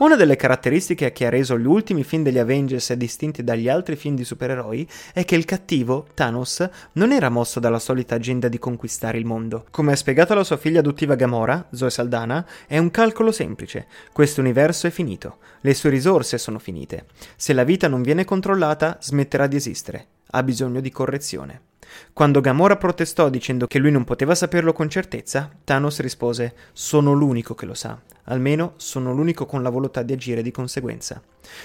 Una 0.01 0.15
delle 0.15 0.35
caratteristiche 0.35 1.11
che 1.11 1.27
ha 1.27 1.29
reso 1.29 1.59
gli 1.59 1.67
ultimi 1.67 2.03
film 2.03 2.23
degli 2.23 2.39
Avengers 2.39 2.91
distinti 2.93 3.43
dagli 3.43 3.69
altri 3.69 3.95
film 3.95 4.15
di 4.15 4.23
supereroi 4.23 4.89
è 5.13 5.23
che 5.25 5.35
il 5.35 5.45
cattivo, 5.45 6.07
Thanos, 6.15 6.67
non 6.93 7.11
era 7.11 7.29
mosso 7.29 7.59
dalla 7.59 7.77
solita 7.77 8.15
agenda 8.15 8.47
di 8.47 8.57
conquistare 8.57 9.19
il 9.19 9.25
mondo. 9.25 9.65
Come 9.69 9.91
ha 9.91 9.95
spiegato 9.95 10.33
la 10.33 10.43
sua 10.43 10.57
figlia 10.57 10.79
adottiva 10.79 11.13
Gamora, 11.13 11.67
Zoe 11.71 11.91
Saldana, 11.91 12.43
è 12.65 12.79
un 12.79 12.89
calcolo 12.89 13.31
semplice. 13.31 13.85
Questo 14.11 14.41
universo 14.41 14.87
è 14.87 14.89
finito, 14.89 15.37
le 15.59 15.75
sue 15.75 15.91
risorse 15.91 16.39
sono 16.39 16.57
finite. 16.57 17.05
Se 17.35 17.53
la 17.53 17.63
vita 17.63 17.87
non 17.87 18.01
viene 18.01 18.25
controllata, 18.25 18.97
smetterà 18.99 19.45
di 19.45 19.57
esistere. 19.57 20.07
Ha 20.31 20.43
bisogno 20.43 20.81
di 20.81 20.91
correzione. 20.91 21.61
Quando 22.13 22.41
Gamora 22.41 22.77
protestò 22.77 23.29
dicendo 23.29 23.67
che 23.67 23.79
lui 23.79 23.91
non 23.91 24.03
poteva 24.03 24.35
saperlo 24.35 24.73
con 24.73 24.89
certezza, 24.89 25.49
Thanos 25.63 25.99
rispose: 25.99 26.53
Sono 26.73 27.13
l'unico 27.13 27.53
che 27.53 27.65
lo 27.65 27.73
sa. 27.73 27.99
Almeno 28.25 28.73
sono 28.77 29.13
l'unico 29.13 29.45
con 29.45 29.61
la 29.61 29.69
volontà 29.69 30.01
di 30.03 30.13
agire 30.13 30.41
di 30.41 30.51
conseguenza. 30.51 31.21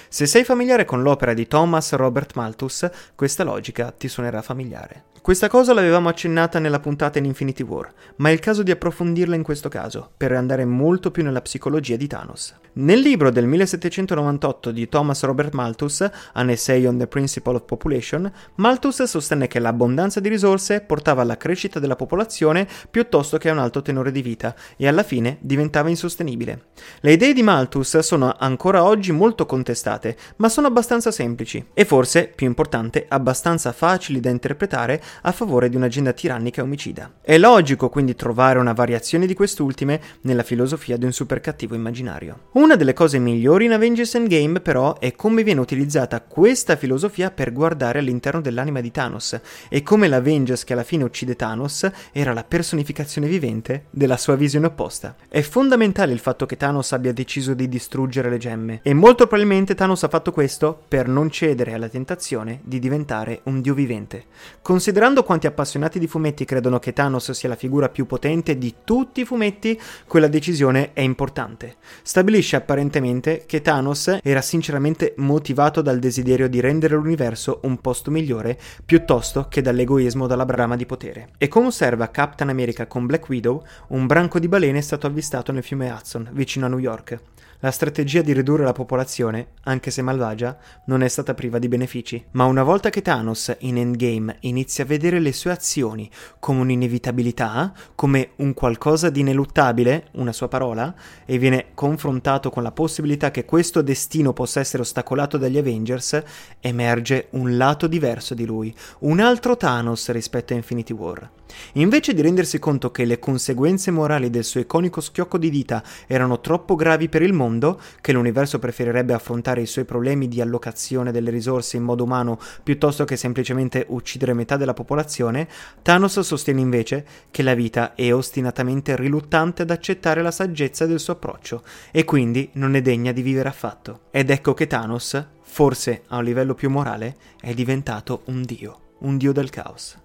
Se 0.09 0.25
sei 0.25 0.43
familiare 0.43 0.85
con 0.85 1.01
l'opera 1.01 1.33
di 1.33 1.47
Thomas 1.47 1.93
Robert 1.93 2.35
Malthus, 2.35 2.89
questa 3.15 3.43
logica 3.43 3.91
ti 3.91 4.07
suonerà 4.07 4.41
familiare. 4.41 5.05
Questa 5.27 5.49
cosa 5.49 5.73
l'avevamo 5.73 6.07
accennata 6.07 6.57
nella 6.57 6.79
puntata 6.79 7.19
in 7.19 7.25
Infinity 7.25 7.61
War, 7.61 7.91
ma 8.15 8.29
è 8.29 8.31
il 8.31 8.39
caso 8.39 8.63
di 8.63 8.71
approfondirla 8.71 9.35
in 9.35 9.43
questo 9.43 9.67
caso, 9.67 10.09
per 10.15 10.31
andare 10.31 10.63
molto 10.63 11.11
più 11.11 11.21
nella 11.21 11.41
psicologia 11.41 11.97
di 11.97 12.07
Thanos. 12.07 12.55
Nel 12.77 12.99
libro 12.99 13.29
del 13.29 13.45
1798 13.45 14.71
di 14.71 14.87
Thomas 14.87 15.23
Robert 15.23 15.53
Malthus, 15.53 16.07
An 16.33 16.49
Essay 16.49 16.85
on 16.85 16.97
the 16.97 17.07
Principle 17.07 17.55
of 17.55 17.65
Population, 17.65 18.31
Malthus 18.55 19.03
sostenne 19.03 19.47
che 19.47 19.59
l'abbondanza 19.59 20.21
di 20.21 20.29
risorse 20.29 20.79
portava 20.79 21.23
alla 21.23 21.35
crescita 21.35 21.79
della 21.79 21.97
popolazione 21.97 22.65
piuttosto 22.89 23.37
che 23.37 23.49
a 23.49 23.51
un 23.51 23.59
alto 23.59 23.81
tenore 23.81 24.11
di 24.11 24.21
vita, 24.21 24.55
e 24.77 24.87
alla 24.87 25.03
fine 25.03 25.39
diventava 25.41 25.89
insostenibile. 25.89 26.67
Le 27.01 27.11
idee 27.11 27.33
di 27.33 27.43
Malthus 27.43 27.97
sono 27.99 28.33
ancora 28.37 28.85
oggi 28.85 29.11
molto 29.11 29.45
contestate, 29.45 30.15
ma 30.37 30.47
sono 30.47 30.67
abbastanza 30.67 31.11
semplici, 31.11 31.65
e 31.73 31.83
forse, 31.83 32.31
più 32.33 32.47
importante, 32.47 33.07
abbastanza 33.09 33.73
facili 33.73 34.21
da 34.21 34.29
interpretare 34.29 35.01
a 35.21 35.31
favore 35.31 35.69
di 35.69 35.75
un'agenda 35.75 36.13
tirannica 36.13 36.61
e 36.61 36.63
omicida. 36.63 37.15
È 37.21 37.37
logico 37.37 37.89
quindi 37.89 38.15
trovare 38.15 38.59
una 38.59 38.73
variazione 38.73 39.25
di 39.25 39.33
quest'ultime 39.33 39.99
nella 40.21 40.43
filosofia 40.43 40.97
di 40.97 41.05
un 41.05 41.11
supercattivo 41.11 41.75
immaginario. 41.75 42.49
Una 42.53 42.75
delle 42.75 42.93
cose 42.93 43.19
migliori 43.19 43.65
in 43.65 43.73
Avengers 43.73 44.15
Endgame 44.15 44.59
però 44.59 44.99
è 44.99 45.15
come 45.15 45.43
viene 45.43 45.61
utilizzata 45.61 46.21
questa 46.21 46.75
filosofia 46.75 47.31
per 47.31 47.53
guardare 47.53 47.99
all'interno 47.99 48.41
dell'anima 48.41 48.81
di 48.81 48.91
Thanos 48.91 49.39
e 49.69 49.83
come 49.83 50.07
l'Avengers 50.07 50.63
che 50.63 50.73
alla 50.73 50.83
fine 50.83 51.03
uccide 51.03 51.35
Thanos 51.35 51.89
era 52.11 52.33
la 52.33 52.43
personificazione 52.43 53.27
vivente 53.27 53.85
della 53.89 54.17
sua 54.17 54.35
visione 54.35 54.67
opposta. 54.67 55.15
È 55.27 55.41
fondamentale 55.41 56.13
il 56.13 56.19
fatto 56.19 56.45
che 56.45 56.57
Thanos 56.57 56.91
abbia 56.91 57.13
deciso 57.13 57.53
di 57.53 57.67
distruggere 57.67 58.29
le 58.29 58.37
gemme 58.37 58.79
e 58.83 58.93
molto 58.93 59.27
probabilmente 59.27 59.75
Thanos 59.75 60.03
ha 60.03 60.09
fatto 60.09 60.31
questo 60.31 60.83
per 60.87 61.07
non 61.07 61.29
cedere 61.29 61.73
alla 61.73 61.89
tentazione 61.89 62.59
di 62.63 62.79
diventare 62.79 63.41
un 63.43 63.61
dio 63.61 63.73
vivente. 63.73 64.25
Considerando 64.61 65.06
Considerando 65.07 65.23
quanti 65.23 65.47
appassionati 65.47 65.99
di 65.99 66.07
fumetti 66.07 66.43
credono 66.43 66.79
che 66.79 66.91
Thanos 66.91 67.31
sia 67.31 67.47
la 67.47 67.55
figura 67.55 67.87
più 67.87 68.05
potente 68.05 68.57
di 68.57 68.75
tutti 68.83 69.21
i 69.21 69.25
fumetti, 69.25 69.79
quella 70.05 70.27
decisione 70.27 70.91
è 70.91 70.99
importante. 70.99 71.75
Stabilisce 72.01 72.57
apparentemente 72.57 73.45
che 73.45 73.61
Thanos 73.61 74.19
era 74.21 74.41
sinceramente 74.41 75.13
motivato 75.15 75.81
dal 75.81 75.99
desiderio 75.99 76.49
di 76.49 76.59
rendere 76.59 76.95
l'universo 76.95 77.61
un 77.63 77.79
posto 77.79 78.11
migliore 78.11 78.59
piuttosto 78.85 79.47
che 79.47 79.61
dall'egoismo 79.61 80.25
o 80.25 80.27
dalla 80.27 80.43
brama 80.43 80.75
di 80.75 80.85
potere. 80.85 81.29
E 81.37 81.47
come 81.47 81.67
osserva 81.67 82.11
Captain 82.11 82.49
America 82.49 82.85
con 82.85 83.05
Black 83.05 83.29
Widow, 83.29 83.63
un 83.89 84.07
branco 84.07 84.39
di 84.39 84.49
balene 84.49 84.79
è 84.79 84.81
stato 84.81 85.07
avvistato 85.07 85.53
nel 85.53 85.63
fiume 85.63 85.89
Hudson, 85.89 86.31
vicino 86.33 86.65
a 86.65 86.69
New 86.69 86.79
York. 86.79 87.17
La 87.61 87.71
strategia 87.71 88.21
di 88.21 88.33
ridurre 88.33 88.63
la 88.63 88.71
popolazione, 88.71 89.47
anche 89.63 89.89
se 89.89 90.03
malvagia, 90.03 90.55
non 90.85 91.01
è 91.01 91.07
stata 91.07 91.33
priva 91.33 91.57
di 91.57 91.67
benefici. 91.67 92.23
Ma 92.31 92.45
una 92.45 92.61
volta 92.61 92.91
che 92.91 93.01
Thanos 93.01 93.55
in 93.61 93.77
Endgame 93.77 94.37
inizia 94.41 94.83
a 94.83 94.87
vedere 94.87 95.19
le 95.19 95.33
sue 95.33 95.49
azioni 95.49 96.07
come 96.37 96.59
un'inevitabilità, 96.59 97.73
come 97.95 98.29
un 98.35 98.53
qualcosa 98.53 99.09
di 99.09 99.21
ineluttabile, 99.21 100.09
una 100.11 100.33
sua 100.33 100.47
parola, 100.47 100.93
e 101.25 101.39
viene 101.39 101.69
confrontato 101.73 102.51
con 102.51 102.61
la 102.61 102.71
possibilità 102.71 103.31
che 103.31 103.45
questo 103.45 103.81
destino 103.81 104.33
possa 104.33 104.59
essere 104.59 104.83
ostacolato 104.83 105.39
dagli 105.39 105.57
Avengers, 105.57 106.21
emerge 106.59 107.29
un 107.31 107.57
lato 107.57 107.87
diverso 107.87 108.35
di 108.35 108.45
lui, 108.45 108.71
un 108.99 109.19
altro 109.19 109.57
Thanos 109.57 110.11
rispetto 110.11 110.53
a 110.53 110.57
Infinity 110.57 110.93
War. 110.93 111.36
Invece 111.73 112.13
di 112.13 112.21
rendersi 112.21 112.59
conto 112.59 112.91
che 112.91 113.05
le 113.05 113.19
conseguenze 113.19 113.91
morali 113.91 114.29
del 114.29 114.43
suo 114.43 114.59
iconico 114.59 115.01
schiocco 115.01 115.37
di 115.37 115.49
dita 115.49 115.83
erano 116.07 116.39
troppo 116.41 116.75
gravi 116.75 117.09
per 117.09 117.21
il 117.21 117.33
mondo, 117.33 117.79
che 118.01 118.11
l'universo 118.11 118.59
preferirebbe 118.59 119.13
affrontare 119.13 119.61
i 119.61 119.65
suoi 119.65 119.85
problemi 119.85 120.27
di 120.27 120.41
allocazione 120.41 121.11
delle 121.11 121.31
risorse 121.31 121.77
in 121.77 121.83
modo 121.83 122.03
umano 122.03 122.39
piuttosto 122.63 123.05
che 123.05 123.15
semplicemente 123.15 123.85
uccidere 123.89 124.33
metà 124.33 124.57
della 124.57 124.73
popolazione, 124.73 125.47
Thanos 125.81 126.19
sostiene 126.19 126.61
invece 126.61 127.05
che 127.31 127.43
la 127.43 127.53
vita 127.53 127.95
è 127.95 128.13
ostinatamente 128.13 128.95
riluttante 128.95 129.61
ad 129.61 129.71
accettare 129.71 130.21
la 130.21 130.31
saggezza 130.31 130.85
del 130.85 130.99
suo 130.99 131.13
approccio 131.13 131.63
e 131.91 132.03
quindi 132.03 132.49
non 132.53 132.75
è 132.75 132.81
degna 132.81 133.11
di 133.11 133.21
vivere 133.21 133.49
affatto. 133.49 134.01
Ed 134.11 134.29
ecco 134.29 134.53
che 134.53 134.67
Thanos 134.67 135.35
forse 135.47 136.03
a 136.09 136.17
un 136.17 136.23
livello 136.23 136.53
più 136.53 136.69
morale, 136.69 137.15
è 137.39 137.53
diventato 137.53 138.21
un 138.25 138.43
dio, 138.43 138.93
un 138.99 139.17
dio 139.17 139.31
del 139.31 139.49
caos. 139.49 139.97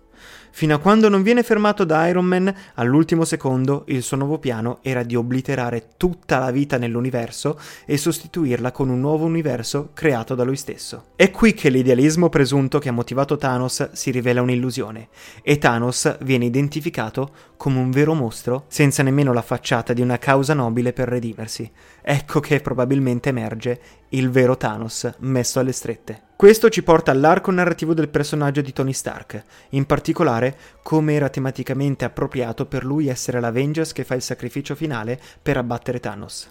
Fino 0.54 0.74
a 0.74 0.78
quando 0.78 1.08
non 1.08 1.22
viene 1.22 1.42
fermato 1.42 1.84
da 1.84 2.06
Iron 2.08 2.26
Man, 2.26 2.54
all'ultimo 2.74 3.24
secondo 3.24 3.84
il 3.86 4.02
suo 4.02 4.18
nuovo 4.18 4.38
piano 4.38 4.80
era 4.82 5.02
di 5.02 5.16
obliterare 5.16 5.92
tutta 5.96 6.38
la 6.38 6.50
vita 6.50 6.76
nell'universo 6.76 7.58
e 7.86 7.96
sostituirla 7.96 8.70
con 8.70 8.90
un 8.90 9.00
nuovo 9.00 9.24
universo 9.24 9.90
creato 9.94 10.34
da 10.34 10.44
lui 10.44 10.56
stesso. 10.56 11.06
È 11.16 11.30
qui 11.30 11.54
che 11.54 11.70
l'idealismo 11.70 12.28
presunto 12.28 12.78
che 12.78 12.90
ha 12.90 12.92
motivato 12.92 13.38
Thanos 13.38 13.92
si 13.92 14.10
rivela 14.10 14.42
un'illusione, 14.42 15.08
e 15.42 15.56
Thanos 15.56 16.18
viene 16.20 16.44
identificato 16.44 17.30
come 17.56 17.78
un 17.78 17.90
vero 17.90 18.12
mostro 18.12 18.66
senza 18.68 19.02
nemmeno 19.02 19.32
la 19.32 19.42
facciata 19.42 19.94
di 19.94 20.02
una 20.02 20.18
causa 20.18 20.52
nobile 20.52 20.92
per 20.92 21.08
redimersi. 21.08 21.68
Ecco 22.02 22.40
che 22.40 22.60
probabilmente 22.60 23.30
emerge 23.30 23.80
il 24.10 24.30
vero 24.30 24.56
Thanos 24.56 25.10
messo 25.20 25.60
alle 25.60 25.72
strette. 25.72 26.30
Questo 26.42 26.70
ci 26.70 26.82
porta 26.82 27.12
all'arco 27.12 27.52
narrativo 27.52 27.94
del 27.94 28.08
personaggio 28.08 28.62
di 28.62 28.72
Tony 28.72 28.92
Stark, 28.92 29.44
in 29.70 29.86
particolare 29.86 30.41
come 30.82 31.14
era 31.14 31.28
tematicamente 31.28 32.04
appropriato 32.04 32.66
per 32.66 32.84
lui 32.84 33.08
essere 33.08 33.40
l'Avengers 33.40 33.92
che 33.92 34.04
fa 34.04 34.14
il 34.14 34.22
sacrificio 34.22 34.74
finale 34.74 35.20
per 35.40 35.56
abbattere 35.56 36.00
Thanos. 36.00 36.50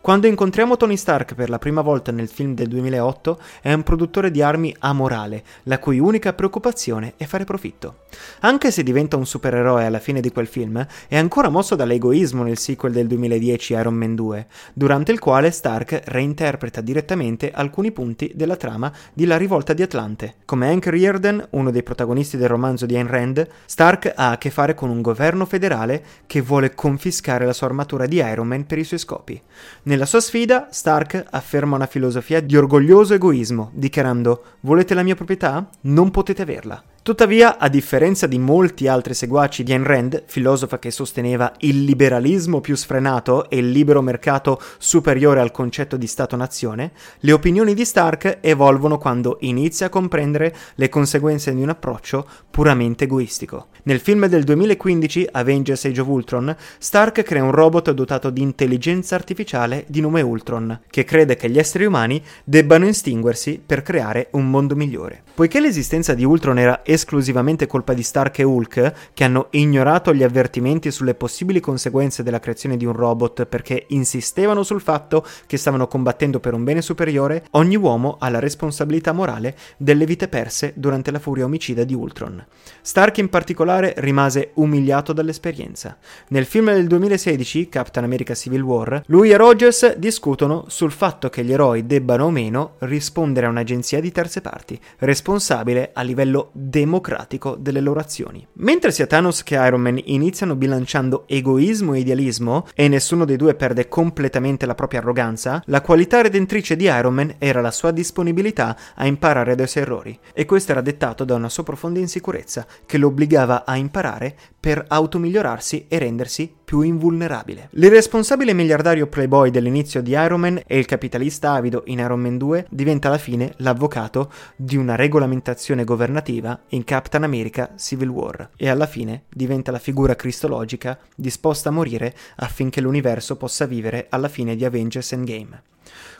Quando 0.00 0.28
incontriamo 0.28 0.76
Tony 0.76 0.96
Stark 0.96 1.34
per 1.34 1.50
la 1.50 1.58
prima 1.58 1.82
volta 1.82 2.12
nel 2.12 2.28
film 2.28 2.54
del 2.54 2.68
2008, 2.68 3.38
è 3.60 3.72
un 3.72 3.82
produttore 3.82 4.30
di 4.30 4.40
armi 4.40 4.74
amorale, 4.78 5.42
la 5.64 5.78
cui 5.80 5.98
unica 5.98 6.32
preoccupazione 6.32 7.14
è 7.16 7.24
fare 7.24 7.44
profitto. 7.44 8.04
Anche 8.40 8.70
se 8.70 8.84
diventa 8.84 9.16
un 9.16 9.26
supereroe 9.26 9.84
alla 9.84 9.98
fine 9.98 10.20
di 10.20 10.30
quel 10.30 10.46
film, 10.46 10.86
è 11.08 11.16
ancora 11.18 11.50
mosso 11.50 11.74
dall'egoismo 11.74 12.44
nel 12.44 12.58
sequel 12.58 12.92
del 12.92 13.06
2010 13.08 13.72
Iron 13.74 13.94
Man 13.94 14.14
2, 14.14 14.46
durante 14.72 15.12
il 15.12 15.18
quale 15.18 15.50
Stark 15.50 16.00
reinterpreta 16.06 16.80
direttamente 16.80 17.50
alcuni 17.50 17.90
punti 17.90 18.32
della 18.34 18.56
trama 18.56 18.90
di 19.12 19.26
La 19.26 19.36
rivolta 19.36 19.74
di 19.74 19.82
Atlante. 19.82 20.36
Come 20.46 20.68
Hank 20.68 20.86
Reardon, 20.86 21.44
uno 21.50 21.70
dei 21.70 21.82
protagonisti 21.82 22.36
del 22.36 22.48
romanzo 22.48 22.86
di 22.86 22.96
Ayn 22.96 23.08
Rand, 23.08 23.46
Stark 23.66 24.12
ha 24.14 24.30
a 24.30 24.38
che 24.38 24.50
fare 24.50 24.74
con 24.74 24.88
un 24.88 25.02
governo 25.02 25.44
federale 25.44 26.02
che 26.26 26.40
vuole 26.40 26.74
confiscare 26.74 27.44
la 27.44 27.52
sua 27.52 27.66
armatura 27.66 28.06
di 28.06 28.16
Iron 28.16 28.46
Man 28.46 28.64
per 28.64 28.78
i 28.78 28.84
suoi 28.84 29.00
scopi. 29.00 29.42
Nella 29.88 30.04
sua 30.04 30.20
sfida, 30.20 30.68
Stark 30.70 31.24
afferma 31.30 31.74
una 31.74 31.86
filosofia 31.86 32.42
di 32.42 32.58
orgoglioso 32.58 33.14
egoismo, 33.14 33.70
dichiarando: 33.72 34.44
Volete 34.60 34.92
la 34.92 35.02
mia 35.02 35.14
proprietà? 35.14 35.66
Non 35.84 36.10
potete 36.10 36.42
averla. 36.42 36.84
Tuttavia, 37.08 37.56
a 37.56 37.70
differenza 37.70 38.26
di 38.26 38.38
molti 38.38 38.86
altri 38.86 39.14
seguaci 39.14 39.62
di 39.62 39.72
Ayn 39.72 39.82
Rand, 39.82 40.24
filosofa 40.26 40.78
che 40.78 40.90
sosteneva 40.90 41.54
il 41.60 41.84
liberalismo 41.84 42.60
più 42.60 42.76
sfrenato 42.76 43.48
e 43.48 43.56
il 43.56 43.70
libero 43.70 44.02
mercato 44.02 44.60
superiore 44.76 45.40
al 45.40 45.50
concetto 45.50 45.96
di 45.96 46.06
Stato-nazione, 46.06 46.92
le 47.20 47.32
opinioni 47.32 47.72
di 47.72 47.86
Stark 47.86 48.40
evolvono 48.42 48.98
quando 48.98 49.38
inizia 49.40 49.86
a 49.86 49.88
comprendere 49.88 50.54
le 50.74 50.90
conseguenze 50.90 51.54
di 51.54 51.62
un 51.62 51.70
approccio 51.70 52.28
puramente 52.50 53.04
egoistico. 53.04 53.68
Nel 53.84 54.00
film 54.00 54.26
del 54.26 54.44
2015, 54.44 55.28
Avengers 55.32 55.86
Age 55.86 56.02
of 56.02 56.08
Ultron, 56.08 56.54
Stark 56.76 57.22
crea 57.22 57.42
un 57.42 57.52
robot 57.52 57.90
dotato 57.92 58.28
di 58.28 58.42
intelligenza 58.42 59.14
artificiale 59.14 59.86
di 59.88 60.02
nome 60.02 60.20
Ultron, 60.20 60.80
che 60.90 61.04
crede 61.04 61.36
che 61.36 61.48
gli 61.48 61.58
esseri 61.58 61.86
umani 61.86 62.22
debbano 62.44 62.86
estinguersi 62.86 63.58
per 63.64 63.80
creare 63.80 64.28
un 64.32 64.50
mondo 64.50 64.76
migliore. 64.76 65.22
Poiché 65.32 65.58
l'esistenza 65.58 66.12
di 66.12 66.24
Ultron 66.24 66.58
era 66.58 66.82
esclusivamente 66.98 67.66
colpa 67.66 67.94
di 67.94 68.02
Stark 68.02 68.40
e 68.40 68.42
Hulk, 68.42 68.92
che 69.14 69.24
hanno 69.24 69.46
ignorato 69.50 70.12
gli 70.12 70.22
avvertimenti 70.22 70.90
sulle 70.90 71.14
possibili 71.14 71.60
conseguenze 71.60 72.22
della 72.22 72.40
creazione 72.40 72.76
di 72.76 72.84
un 72.84 72.92
robot 72.92 73.46
perché 73.46 73.86
insistevano 73.88 74.62
sul 74.62 74.80
fatto 74.80 75.24
che 75.46 75.56
stavano 75.56 75.86
combattendo 75.86 76.40
per 76.40 76.54
un 76.54 76.64
bene 76.64 76.82
superiore, 76.82 77.44
ogni 77.52 77.76
uomo 77.76 78.16
ha 78.18 78.28
la 78.28 78.40
responsabilità 78.40 79.12
morale 79.12 79.56
delle 79.76 80.04
vite 80.04 80.28
perse 80.28 80.72
durante 80.76 81.10
la 81.10 81.18
furia 81.18 81.44
omicida 81.44 81.84
di 81.84 81.94
Ultron. 81.94 82.44
Stark 82.82 83.18
in 83.18 83.28
particolare 83.28 83.94
rimase 83.98 84.50
umiliato 84.54 85.12
dall'esperienza. 85.12 85.96
Nel 86.28 86.44
film 86.44 86.72
del 86.72 86.86
2016, 86.86 87.68
Captain 87.68 88.04
America 88.04 88.34
Civil 88.34 88.62
War, 88.62 89.02
lui 89.06 89.30
e 89.30 89.36
Rogers 89.36 89.96
discutono 89.96 90.64
sul 90.68 90.92
fatto 90.92 91.28
che 91.30 91.44
gli 91.44 91.52
eroi 91.52 91.86
debbano 91.86 92.24
o 92.24 92.30
meno 92.30 92.74
rispondere 92.80 93.46
a 93.46 93.50
un'agenzia 93.50 94.00
di 94.00 94.10
terze 94.10 94.40
parti, 94.40 94.78
responsabile 94.98 95.90
a 95.92 96.02
livello 96.02 96.50
democratico 96.52 96.86
democratico 96.88 97.54
delle 97.54 97.80
loro 97.80 98.00
azioni. 98.00 98.44
Mentre 98.54 98.90
sia 98.90 99.06
Thanos 99.06 99.42
che 99.42 99.56
Iron 99.56 99.82
Man 99.82 100.00
iniziano 100.02 100.56
bilanciando 100.56 101.24
egoismo 101.28 101.92
e 101.92 102.00
idealismo, 102.00 102.66
e 102.74 102.88
nessuno 102.88 103.26
dei 103.26 103.36
due 103.36 103.54
perde 103.54 103.88
completamente 103.88 104.64
la 104.64 104.74
propria 104.74 105.00
arroganza, 105.00 105.62
la 105.66 105.82
qualità 105.82 106.22
redentrice 106.22 106.74
di 106.76 106.84
Iron 106.84 107.14
Man 107.14 107.34
era 107.38 107.60
la 107.60 107.70
sua 107.70 107.90
disponibilità 107.90 108.76
a 108.94 109.06
imparare 109.06 109.54
dai 109.54 109.68
suoi 109.68 109.84
errori, 109.84 110.18
e 110.32 110.46
questo 110.46 110.72
era 110.72 110.80
dettato 110.80 111.24
da 111.24 111.34
una 111.34 111.50
sua 111.50 111.62
profonda 111.62 111.98
insicurezza 111.98 112.66
che 112.86 112.96
lo 112.96 113.08
obbligava 113.08 113.66
a 113.66 113.76
imparare 113.76 114.34
per 114.58 114.82
automigliorarsi 114.88 115.86
e 115.88 115.98
rendersi 115.98 116.56
più 116.68 116.82
invulnerabile. 116.82 117.70
L'irresponsabile 117.72 118.52
miliardario 118.52 119.06
playboy 119.06 119.48
dell'inizio 119.48 120.02
di 120.02 120.10
Iron 120.10 120.40
Man 120.40 120.60
e 120.66 120.78
il 120.78 120.84
capitalista 120.84 121.52
avido 121.52 121.84
in 121.86 121.98
Iron 122.00 122.20
Man 122.20 122.36
2 122.36 122.66
diventa 122.68 123.08
alla 123.08 123.16
fine 123.16 123.54
l'avvocato 123.56 124.30
di 124.54 124.76
una 124.76 124.94
regolamentazione 124.94 125.84
governativa 125.84 126.60
in 126.68 126.84
Captain 126.84 127.22
America 127.22 127.70
Civil 127.76 128.10
War 128.10 128.50
e 128.54 128.68
alla 128.68 128.84
fine 128.84 129.22
diventa 129.30 129.70
la 129.70 129.78
figura 129.78 130.14
cristologica 130.14 130.98
disposta 131.14 131.70
a 131.70 131.72
morire 131.72 132.14
affinché 132.36 132.82
l'universo 132.82 133.36
possa 133.36 133.64
vivere 133.64 134.08
alla 134.10 134.28
fine 134.28 134.54
di 134.54 134.66
Avengers 134.66 135.12
Endgame. 135.12 135.62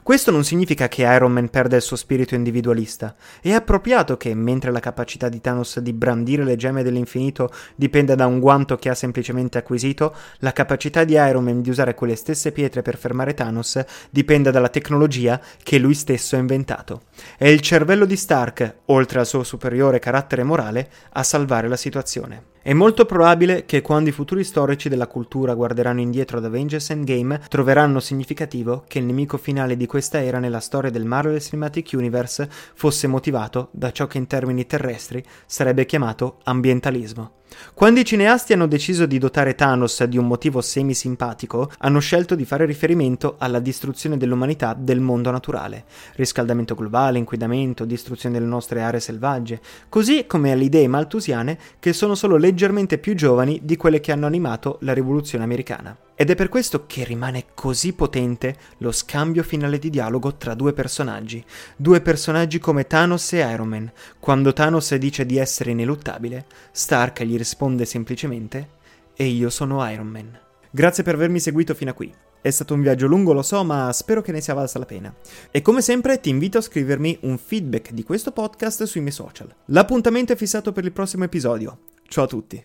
Questo 0.02 0.30
non 0.30 0.42
significa 0.42 0.88
che 0.88 1.02
Iron 1.02 1.32
Man 1.32 1.50
perda 1.50 1.76
il 1.76 1.82
suo 1.82 1.96
spirito 1.96 2.34
individualista. 2.34 3.14
È 3.40 3.52
appropriato 3.52 4.16
che, 4.16 4.34
mentre 4.34 4.70
la 4.70 4.80
capacità 4.80 5.28
di 5.28 5.40
Thanos 5.40 5.80
di 5.80 5.92
brandire 5.92 6.44
le 6.44 6.56
gemme 6.56 6.82
dell'infinito 6.82 7.50
dipende 7.74 8.14
da 8.14 8.26
un 8.26 8.40
guanto 8.40 8.76
che 8.76 8.88
ha 8.88 8.94
semplicemente 8.94 9.58
acquisito, 9.58 10.14
la 10.38 10.52
capacità 10.52 11.04
di 11.04 11.12
Iron 11.12 11.44
Man 11.44 11.60
di 11.60 11.70
usare 11.70 11.94
quelle 11.94 12.16
stesse 12.16 12.52
pietre 12.52 12.80
per 12.80 12.96
fermare 12.96 13.34
Thanos 13.34 13.84
dipenda 14.08 14.50
dalla 14.50 14.70
tecnologia 14.70 15.40
che 15.62 15.78
lui 15.78 15.94
stesso 15.94 16.36
ha 16.36 16.38
inventato. 16.38 17.02
È 17.36 17.46
il 17.46 17.60
cervello 17.60 18.06
di 18.06 18.16
Stark, 18.16 18.76
oltre 18.86 19.18
al 19.20 19.26
suo 19.26 19.42
superiore 19.42 19.98
carattere 19.98 20.42
morale, 20.42 20.88
a 21.12 21.22
salvare 21.22 21.68
la 21.68 21.76
situazione. 21.76 22.56
È 22.68 22.74
molto 22.74 23.06
probabile 23.06 23.64
che 23.64 23.80
quando 23.80 24.10
i 24.10 24.12
futuri 24.12 24.44
storici 24.44 24.90
della 24.90 25.06
cultura 25.06 25.54
guarderanno 25.54 26.02
indietro 26.02 26.36
ad 26.36 26.44
Avengers 26.44 26.90
Endgame 26.90 27.40
troveranno 27.48 27.98
significativo 27.98 28.84
che 28.86 28.98
il 28.98 29.06
nemico 29.06 29.38
finale 29.38 29.74
di 29.74 29.86
questa 29.86 30.22
era 30.22 30.38
nella 30.38 30.60
storia 30.60 30.90
del 30.90 31.06
Marvel 31.06 31.40
Cinematic 31.40 31.92
Universe 31.94 32.46
fosse 32.74 33.06
motivato 33.06 33.70
da 33.72 33.90
ciò 33.90 34.06
che 34.06 34.18
in 34.18 34.26
termini 34.26 34.66
terrestri 34.66 35.24
sarebbe 35.46 35.86
chiamato 35.86 36.40
ambientalismo. 36.44 37.36
Quando 37.74 38.00
i 38.00 38.04
cineasti 38.04 38.52
hanno 38.52 38.66
deciso 38.66 39.06
di 39.06 39.18
dotare 39.18 39.54
Thanos 39.54 40.04
di 40.04 40.18
un 40.18 40.26
motivo 40.26 40.60
semi-simpatico, 40.60 41.70
hanno 41.78 41.98
scelto 41.98 42.34
di 42.34 42.44
fare 42.44 42.66
riferimento 42.66 43.36
alla 43.38 43.58
distruzione 43.58 44.16
dell'umanità 44.16 44.74
del 44.74 45.00
mondo 45.00 45.30
naturale, 45.30 45.84
riscaldamento 46.14 46.74
globale, 46.74 47.18
inquinamento, 47.18 47.84
distruzione 47.84 48.38
delle 48.38 48.48
nostre 48.48 48.82
aree 48.82 49.00
selvagge, 49.00 49.60
così 49.88 50.26
come 50.26 50.52
alle 50.52 50.64
idee 50.64 50.88
maltusiane 50.88 51.58
che 51.78 51.92
sono 51.92 52.14
solo 52.14 52.36
leggermente 52.58 52.98
più 52.98 53.14
giovani 53.14 53.60
di 53.62 53.76
quelle 53.76 54.00
che 54.00 54.10
hanno 54.10 54.26
animato 54.26 54.78
la 54.80 54.92
rivoluzione 54.92 55.44
americana. 55.44 55.96
Ed 56.16 56.30
è 56.30 56.34
per 56.34 56.48
questo 56.48 56.86
che 56.86 57.04
rimane 57.04 57.44
così 57.54 57.92
potente 57.92 58.56
lo 58.78 58.90
scambio 58.90 59.44
finale 59.44 59.78
di 59.78 59.90
dialogo 59.90 60.34
tra 60.34 60.54
due 60.54 60.72
personaggi, 60.72 61.44
due 61.76 62.00
personaggi 62.00 62.58
come 62.58 62.88
Thanos 62.88 63.32
e 63.34 63.48
Iron 63.48 63.68
Man. 63.68 63.92
Quando 64.18 64.52
Thanos 64.52 64.92
dice 64.96 65.24
di 65.24 65.36
essere 65.36 65.70
ineluttabile, 65.70 66.46
Stark 66.72 67.22
gli 67.22 67.36
risponde 67.36 67.84
semplicemente 67.84 68.70
e 69.14 69.26
io 69.26 69.50
sono 69.50 69.88
Iron 69.88 70.08
Man. 70.08 70.36
Grazie 70.68 71.04
per 71.04 71.14
avermi 71.14 71.38
seguito 71.38 71.74
fino 71.74 71.92
a 71.92 71.94
qui. 71.94 72.12
È 72.40 72.50
stato 72.50 72.74
un 72.74 72.82
viaggio 72.82 73.06
lungo, 73.06 73.32
lo 73.32 73.42
so, 73.42 73.62
ma 73.62 73.92
spero 73.92 74.20
che 74.20 74.32
ne 74.32 74.40
sia 74.40 74.54
valsa 74.54 74.80
la 74.80 74.84
pena. 74.84 75.14
E 75.52 75.62
come 75.62 75.80
sempre 75.80 76.18
ti 76.18 76.28
invito 76.28 76.58
a 76.58 76.62
scrivermi 76.62 77.18
un 77.22 77.38
feedback 77.38 77.92
di 77.92 78.02
questo 78.02 78.32
podcast 78.32 78.82
sui 78.82 79.00
miei 79.00 79.12
social. 79.12 79.54
L'appuntamento 79.66 80.32
è 80.32 80.36
fissato 80.36 80.72
per 80.72 80.84
il 80.84 80.92
prossimo 80.92 81.22
episodio. 81.22 81.78
Ciao 82.08 82.24
a 82.24 82.26
tutti. 82.26 82.64